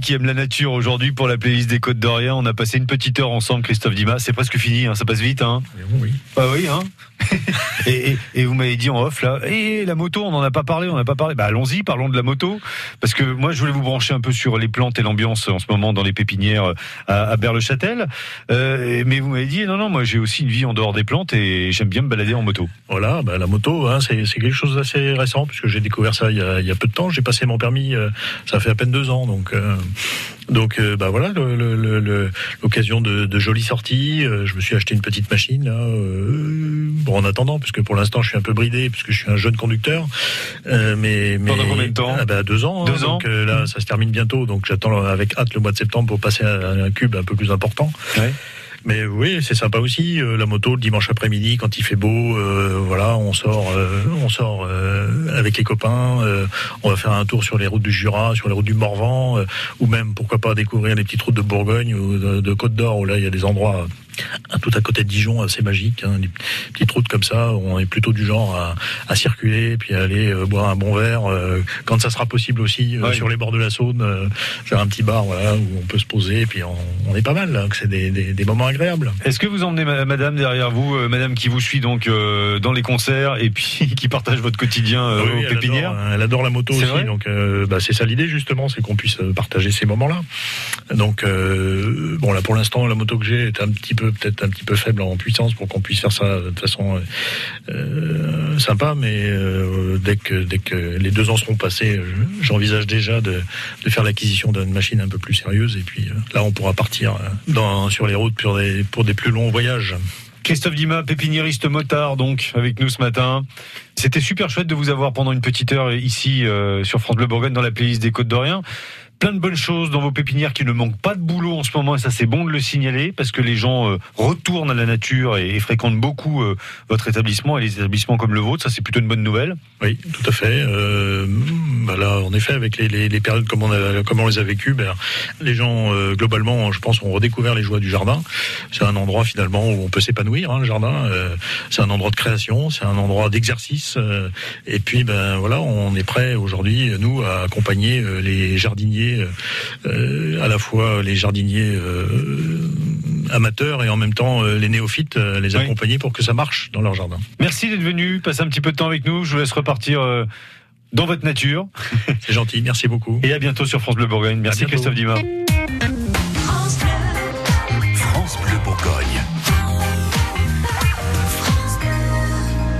Qui 0.01 0.15
aime 0.15 0.25
la 0.25 0.35
nature 0.35 0.73
aujourd'hui 0.73 1.11
pour 1.13 1.27
la 1.29 1.37
playlist 1.37 1.69
des 1.69 1.81
Côtes 1.81 1.99
d'Orient. 1.99 2.39
On 2.39 2.47
a 2.47 2.55
passé 2.55 2.79
une 2.79 2.87
petite 2.87 3.19
heure 3.19 3.31
ensemble, 3.31 3.63
Christophe 3.65 3.95
Dimas. 3.95 4.19
C'est 4.19 4.33
presque 4.33 4.57
fini, 4.57 4.87
hein, 4.87 4.95
ça 4.95 5.05
passe 5.05 5.21
vite. 5.21 5.43
Hein. 5.43 5.63
Oui. 6.01 6.13
Bah 6.37 6.45
oui, 6.53 6.67
hein. 6.69 6.81
et, 7.87 8.11
et- 8.13 8.19
et 8.35 8.45
vous 8.45 8.55
m'avez 8.55 8.77
dit 8.77 8.91
en 8.91 9.01
off 9.03 9.23
là, 9.23 9.39
et 9.47 9.85
la 9.87 9.95
moto, 9.95 10.25
on 10.25 10.31
n'en 10.31 10.43
a 10.43 10.51
pas 10.51 10.63
parlé, 10.63 10.89
on 10.89 10.97
n'a 10.97 11.05
pas 11.05 11.15
parlé. 11.15 11.35
Bah 11.35 11.47
allons-y, 11.47 11.83
parlons 11.83 12.09
de 12.09 12.17
la 12.17 12.23
moto, 12.23 12.61
parce 13.01 13.15
que 13.15 13.25
moi 13.25 13.53
je 13.53 13.61
voulais 13.61 13.73
vous 13.73 13.83
brancher 13.83 14.13
un 14.15 14.21
peu 14.21 14.33
sur 14.33 14.59
les 14.59 14.69
plantes 14.69 14.99
et 14.99 15.03
l'ambiance 15.03 15.49
en 15.49 15.59
ce 15.59 15.67
moment 15.71 15.93
dans 15.93 16.03
les 16.03 16.13
pépinières 16.13 16.75
à, 17.07 17.31
à 17.31 17.37
Berle-Châtel. 17.37 18.07
Euh, 18.51 19.03
mais 19.07 19.21
vous 19.21 19.29
m'avez 19.31 19.47
dit 19.47 19.65
non 19.65 19.77
non, 19.77 19.89
moi 19.89 20.05
j'ai 20.05 20.19
aussi 20.19 20.43
une 20.43 20.49
vie 20.51 20.65
en 20.67 20.75
dehors 20.75 20.93
des 20.93 21.05
plantes 21.05 21.33
et 21.33 21.73
j'aime 21.73 21.89
bien 21.89 22.03
me 22.03 22.09
balader 22.09 22.35
en 22.35 22.43
moto. 22.43 22.69
Voilà, 22.89 23.23
bah, 23.23 23.39
la 23.39 23.47
moto, 23.47 23.87
hein, 23.89 24.01
c'est 24.01 24.25
c'est 24.27 24.41
quelque 24.41 24.53
chose 24.55 24.77
d'assez 24.77 25.13
récent, 25.15 25.47
puisque 25.47 25.67
j'ai 25.69 25.81
découvert 25.81 26.15
ça 26.15 26.31
il 26.31 26.37
y, 26.39 26.43
a, 26.43 26.61
il 26.61 26.67
y 26.67 26.71
a 26.71 26.75
peu 26.77 26.89
de 26.89 26.93
temps. 26.93 27.11
J'ai 27.11 27.23
passé 27.23 27.47
mon 27.47 27.59
permis, 27.59 27.95
euh, 27.95 28.11
ça 28.47 28.61
fait 28.61 28.71
à 28.71 28.75
peine 28.75 28.91
deux 28.91 29.09
ans, 29.11 29.27
donc 29.27 29.53
euh, 29.55 29.64
donc 30.51 30.79
euh, 30.79 30.95
bah 30.97 31.09
voilà 31.09 31.33
l'occasion 32.63 33.01
de, 33.01 33.27
de 33.27 33.39
jolies 33.39 33.63
sorties. 33.63 34.25
Euh, 34.25 34.47
je 34.47 34.55
me 34.55 34.61
suis 34.61 34.77
acheté 34.77 34.95
une 34.95 35.01
petite 35.01 35.31
machine 35.31 35.65
là, 35.65 35.73
euh, 35.73 36.89
bon 36.91 37.17
en 37.19 37.25
attendant, 37.25 37.59
puisque 37.59 37.83
pour 37.83 37.97
l'instant 37.97 38.23
je 38.23 38.29
suis 38.31 38.39
un 38.39 38.43
peu 38.43 38.53
bridé, 38.53 38.91
puisque 38.91 39.11
je 39.11 39.23
suis 39.23 39.31
un 39.31 39.37
jeune 39.37 39.57
conducteur. 39.57 40.07
Euh, 40.67 40.97
mais 40.97 41.39
mais 41.39 41.51
Pendant 41.51 41.67
combien 41.69 41.87
de 41.89 41.93
temps 41.93 42.17
Ah 42.19 42.25
bah, 42.25 42.43
Deux 42.43 42.65
ans. 42.65 42.85
hein, 42.87 42.91
Deux 42.93 43.05
ans. 43.05 43.13
donc 43.15 43.25
euh, 43.27 43.45
là, 43.47 43.67
ça 43.67 43.81
se 43.81 43.87
termine 43.87 44.11
bientôt, 44.11 44.47
donc 44.47 44.67
j'attends 44.67 45.05
avec 45.05 45.37
hâte 45.39 45.55
le 45.55 45.61
mois 45.61 45.73
de 45.73 45.77
septembre 45.79 46.09
pour 46.09 46.21
passer 46.21 46.45
à 46.45 46.71
un 46.71 46.91
cube 46.91 47.17
un 47.17 47.25
peu 47.25 47.35
plus 47.35 47.51
important. 47.51 47.91
Mais 48.85 49.07
oui, 49.07 49.39
c'est 49.43 49.55
sympa 49.55 49.79
aussi. 49.79 50.21
euh, 50.21 50.37
la 50.37 50.45
moto 50.45 50.75
le 50.75 50.81
dimanche 50.81 51.09
après-midi 51.11 51.57
quand 51.57 51.79
il 51.79 51.83
fait 51.83 51.97
beau, 51.97 52.37
euh, 52.37 52.79
voilà, 52.87 53.17
on 53.17 53.33
sort, 53.33 53.73
euh, 53.75 54.03
on 54.23 54.29
sort 54.29 54.69
avec 55.35 55.57
les 55.57 55.65
copains. 55.65 56.19
on 56.83 56.91
va 56.91 56.97
faire 56.97 57.13
un 57.13 57.25
tour 57.25 57.43
sur 57.43 57.59
les 57.59 57.67
routes 57.67 57.83
du 57.83 57.93
Jura, 57.93 58.35
sur 58.35 58.49
les 58.49 58.55
routes 58.55 58.65
du 58.65 58.75
Morvan, 58.75 59.45
ou 59.81 59.87
même 59.87 60.15
pourquoi 60.15 60.39
pas 60.39 60.55
découvrir 60.55 60.95
les 60.95 61.05
petites 61.05 61.23
routes 61.23 61.35
de 61.35 61.43
Bourgogne 61.43 61.95
ou 61.95 62.19
de, 62.19 62.41
de 62.41 62.53
Côte 62.55 62.75
d'Or 62.75 62.99
où 62.99 63.05
là 63.05 63.17
il 63.17 63.25
y 63.25 63.27
a 63.27 63.31
des 63.31 63.45
endroits 63.45 63.87
tout 64.63 64.71
à 64.75 64.81
côté 64.81 65.05
de 65.05 65.09
Dijon 65.09 65.43
assez 65.43 65.63
magiques, 65.63 66.03
hein, 66.05 66.19
des 66.19 66.31
petites 66.73 66.91
routes 66.91 67.09
comme 67.09 67.23
ça. 67.23 67.53
On 67.53 67.79
est 67.79 67.87
plutôt 67.87 68.13
du 68.13 68.25
genre 68.25 68.55
à, 68.57 68.75
à 69.09 69.15
circuler, 69.17 69.77
puis 69.77 69.95
à 69.95 70.03
aller 70.03 70.29
euh, 70.33 70.47
boire 70.47 70.69
un 70.69 70.77
bon 70.77 70.95
verre 70.95 71.31
euh, 71.31 71.63
quand 71.85 72.01
ça 72.01 72.11
sera 72.11 72.27
possible 72.27 72.61
aussi 72.61 72.97
euh, 72.97 73.13
sur 73.13 73.29
les 73.29 73.37
bords 73.37 73.53
de 73.53 73.59
la 73.59 73.71
Saône, 73.71 74.03
euh, 74.03 74.29
faire 74.65 74.79
un 74.81 74.87
petit 74.87 75.03
bar 75.03 75.25
voilà 75.25 75.55
où 75.55 75.67
on 75.83 75.87
peut 75.87 75.99
se 75.99 76.07
poser, 76.07 76.43
et 76.43 76.47
puis 76.47 76.63
on, 76.63 76.75
on 77.09 77.15
est 77.17 77.23
pas 77.23 77.35
mal. 77.35 77.67
que 77.69 77.77
C'est 77.77 77.89
des, 77.89 78.11
des, 78.11 78.33
des 78.33 78.45
moments 78.45 78.67
agréables. 78.67 79.13
Est-ce 79.25 79.39
que 79.39 79.47
vous 79.47 79.63
emmenez 79.65 79.85
ma- 79.85 80.05
madame 80.05 80.37
derrière 80.37 80.71
vous, 80.71 80.95
euh, 80.95 81.09
madame 81.09 81.35
qui 81.35 81.49
vous 81.49 81.61
suit 81.61 81.81
donc 81.81 82.07
euh, 82.07 82.59
dans 82.59 82.73
les 82.73 82.83
concerts 82.83 83.37
et 83.41 83.51
puis 83.51 83.93
qui 83.97 84.09
partage 84.09 84.39
votre 84.41 84.59
quotidien 84.59 85.03
euh, 85.05 85.23
Ah 85.25 85.31
Oui, 85.35 85.45
aux 85.45 85.49
elle 85.49 85.55
pépinières 85.55 85.91
adore, 85.93 86.13
elle 86.15 86.23
adore 86.23 86.43
la 86.43 86.51
moto 86.51 86.75
C'est 86.75 86.91
aussi, 86.91 87.05
donc 87.05 87.27
euh, 87.27 87.67
bah, 87.67 87.79
c'est 87.81 87.93
ça 87.93 88.05
l'idée 88.05 88.29
justement, 88.29 88.69
c'est 88.69 88.81
qu'on 88.81 88.97
puisse 88.97 89.19
euh, 89.21 89.33
partager 89.33 89.71
ces 89.73 89.87
moments-là. 89.87 90.23
Donc 90.95 91.25
euh, 91.25 92.17
bon 92.21 92.33
là 92.33 92.43
pour 92.43 92.55
l'instant 92.55 92.87
la 92.87 92.95
moto 92.95 93.19
que 93.19 93.25
j'ai 93.25 93.47
est 93.49 93.61
un 93.63 93.69
petit 93.69 93.95
peu 93.95 94.04
peut-être 94.11 94.45
un 94.45 94.49
petit 94.49 94.65
peu 94.65 94.77
faible 94.77 95.03
en 95.03 95.17
puissance 95.17 95.55
pour 95.55 95.69
qu'on 95.69 95.81
puisse 95.81 96.01
faire 96.01 96.13
ça 96.13 96.41
de 96.41 96.59
façon 96.59 96.97
euh, 96.97 97.01
euh, 97.71 98.59
sympa, 98.59 98.95
mais 98.97 99.27
euh, 99.27 99.99
dès 99.99 100.17
que 100.17 100.43
dès 100.43 100.59
que 100.59 100.75
les 100.75 101.11
deux 101.11 101.31
ans 101.31 101.37
seront 101.37 101.57
passés, 101.57 102.01
j'envisage 102.41 102.87
déjà 102.87 103.21
de, 103.21 103.43
de 103.85 103.91
faire 103.91 104.05
l'acquisition 104.05 104.53
d'une 104.53 104.73
machine 104.73 105.01
un 105.01 105.09
peu 105.09 105.19
plus 105.19 105.35
sérieuse 105.35 105.77
et 105.77 105.83
puis 105.83 106.09
là 106.35 106.43
on 106.43 106.53
pourra 106.53 106.73
partir 106.73 107.17
dans, 107.49 107.91
sur 107.91 108.07
les 108.07 108.15
routes 108.15 108.35
pour 108.35 108.57
des 108.57 108.85
pour 108.85 109.05
des 109.05 109.15
plus 109.15 109.31
longs 109.31 109.51
voyages. 109.51 109.95
Christophe 110.43 110.75
Dima, 110.75 111.03
pépiniériste 111.03 111.65
motard, 111.65 112.19
donc, 112.19 112.53
avec 112.55 112.79
nous 112.79 112.91
ce 112.91 113.01
matin. 113.01 113.47
C'était 113.95 114.21
super 114.21 114.51
chouette 114.51 114.67
de 114.67 114.75
vous 114.75 114.91
avoir 114.91 115.15
pendant 115.15 115.33
une 115.33 115.41
petite 115.41 115.73
heure 115.73 115.91
ici 115.95 116.45
sur 116.83 117.01
France 117.01 117.17
Bleu 117.17 117.27
Bourgogne 117.27 117.55
dans 117.55 117.63
la 117.63 117.71
playlist 117.71 118.03
des 118.03 118.11
Côtes 118.11 118.29
d'Orient. 118.29 118.63
Plein 119.19 119.33
de 119.33 119.39
bonnes 119.39 119.57
choses 119.57 119.91
dans 119.91 120.01
vos 120.01 120.11
pépinières 120.11 120.53
qui 120.53 120.65
ne 120.65 120.73
manquent 120.73 121.01
pas 121.01 121.15
de 121.15 121.21
boulot 121.21 121.59
en 121.59 121.63
ce 121.63 121.71
moment 121.75 121.95
et 121.95 121.99
ça 121.99 122.11
c'est 122.11 122.27
bon 122.27 122.45
de 122.45 122.51
le 122.51 122.61
signaler 122.61 123.13
parce 123.13 123.33
que 123.33 123.41
les 123.41 123.57
gens 123.57 123.89
euh, 123.89 123.99
retournent 124.17 124.71
à 124.71 124.75
la 124.75 124.87
nature 124.87 125.37
et, 125.37 125.59
fréquentent 125.61 125.99
beaucoup 125.99 126.43
euh, 126.43 126.57
votre 126.89 127.09
établissement 127.09 127.59
et 127.59 127.63
les 127.63 127.79
établissements 127.79 128.17
comme 128.17 128.35
le 128.35 128.41
vôtre. 128.41 128.63
Ça 128.63 128.71
c'est 128.71 128.83
plutôt 128.83 129.01
une 129.01 129.09
bonne 129.09 129.23
nouvelle. 129.23 129.57
Oui, 129.81 129.97
tout 129.97 130.29
à 130.29 130.33
fait. 130.33 130.47
Euh, 130.47 131.27
là, 131.99 132.21
en 132.21 132.33
effet, 132.33 132.53
avec 132.55 132.77
les, 132.77 132.89
les, 132.89 133.21
périodes 133.21 133.47
comme 133.47 133.63
on, 133.63 133.71
on 133.71 134.27
les 134.27 134.39
a 134.39 134.43
vécues, 134.43 134.75
ben, 134.75 134.95
les 135.41 135.55
gens, 135.55 135.93
globalement, 136.15 136.73
je 136.73 136.81
pense, 136.81 137.03
ont 137.03 137.13
redécouvert 137.13 137.55
les 137.55 137.63
joies 137.63 137.81
du 137.81 137.91
jardin. 137.91 138.23
C'est 138.73 138.85
un 138.85 138.97
endroit, 138.97 139.25
finalement, 139.25 139.69
où 139.69 139.85
on 139.85 139.89
peut 139.89 140.01
s'épanouir, 140.01 140.51
hein, 140.51 140.61
le 140.61 140.65
jardin. 140.65 141.09
C'est 141.71 141.83
un 141.83 141.91
endroit 141.91 142.11
de 142.11 142.17
création, 142.17 142.71
c'est 142.71 142.85
un 142.85 142.97
endroit 142.97 143.29
d'exercice. 143.29 143.99
et 144.67 144.79
puis, 144.81 145.05
ben 145.05 145.37
voilà, 145.37 145.61
on 145.61 145.95
est 145.95 146.05
prêt 146.05 146.35
aujourd'hui, 146.35 146.91
nous, 146.99 147.23
à 147.23 147.43
accompagner 147.43 148.03
les 148.23 148.57
jardiniers, 148.57 149.04
euh, 149.13 149.27
euh, 149.87 150.43
à 150.43 150.49
la 150.49 150.59
fois 150.59 151.03
les 151.03 151.15
jardiniers 151.17 151.75
euh, 151.75 152.07
amateurs 153.31 153.85
et 153.85 153.89
en 153.89 153.97
même 153.97 154.15
temps 154.15 154.43
les 154.43 154.69
néophytes, 154.69 155.17
les 155.17 155.57
accompagner 155.57 155.99
pour 155.99 156.13
que 156.13 156.23
ça 156.23 156.35
marche 156.35 156.71
dans 156.73 156.81
leur 156.81 156.95
jardin. 156.95 157.19
Merci 157.41 157.69
d'être 157.69 157.83
venu, 157.83 158.21
passer 158.21 158.43
un 158.43 158.49
petit 158.49 158.61
peu 158.61 158.73
de 158.73 158.77
temps 158.77 158.87
avec 158.87 159.05
nous. 159.07 159.25
Je 159.25 159.33
vous 159.33 159.39
laisse 159.39 159.53
repartir 159.53 160.27
dans 160.93 161.07
votre 161.07 161.25
nature. 161.25 161.67
C'est 162.21 162.33
gentil, 162.33 162.63
merci 162.63 162.87
beaucoup. 162.87 163.21
Et 163.23 163.33
à 163.33 163.39
bientôt 163.39 163.67
sur 163.67 163.81
France 163.81 163.97
Bleu 163.97 164.07
Bourgogne. 164.07 164.39
Merci. 164.41 164.67
Christophe 164.67 164.95
Dima. 164.95 165.17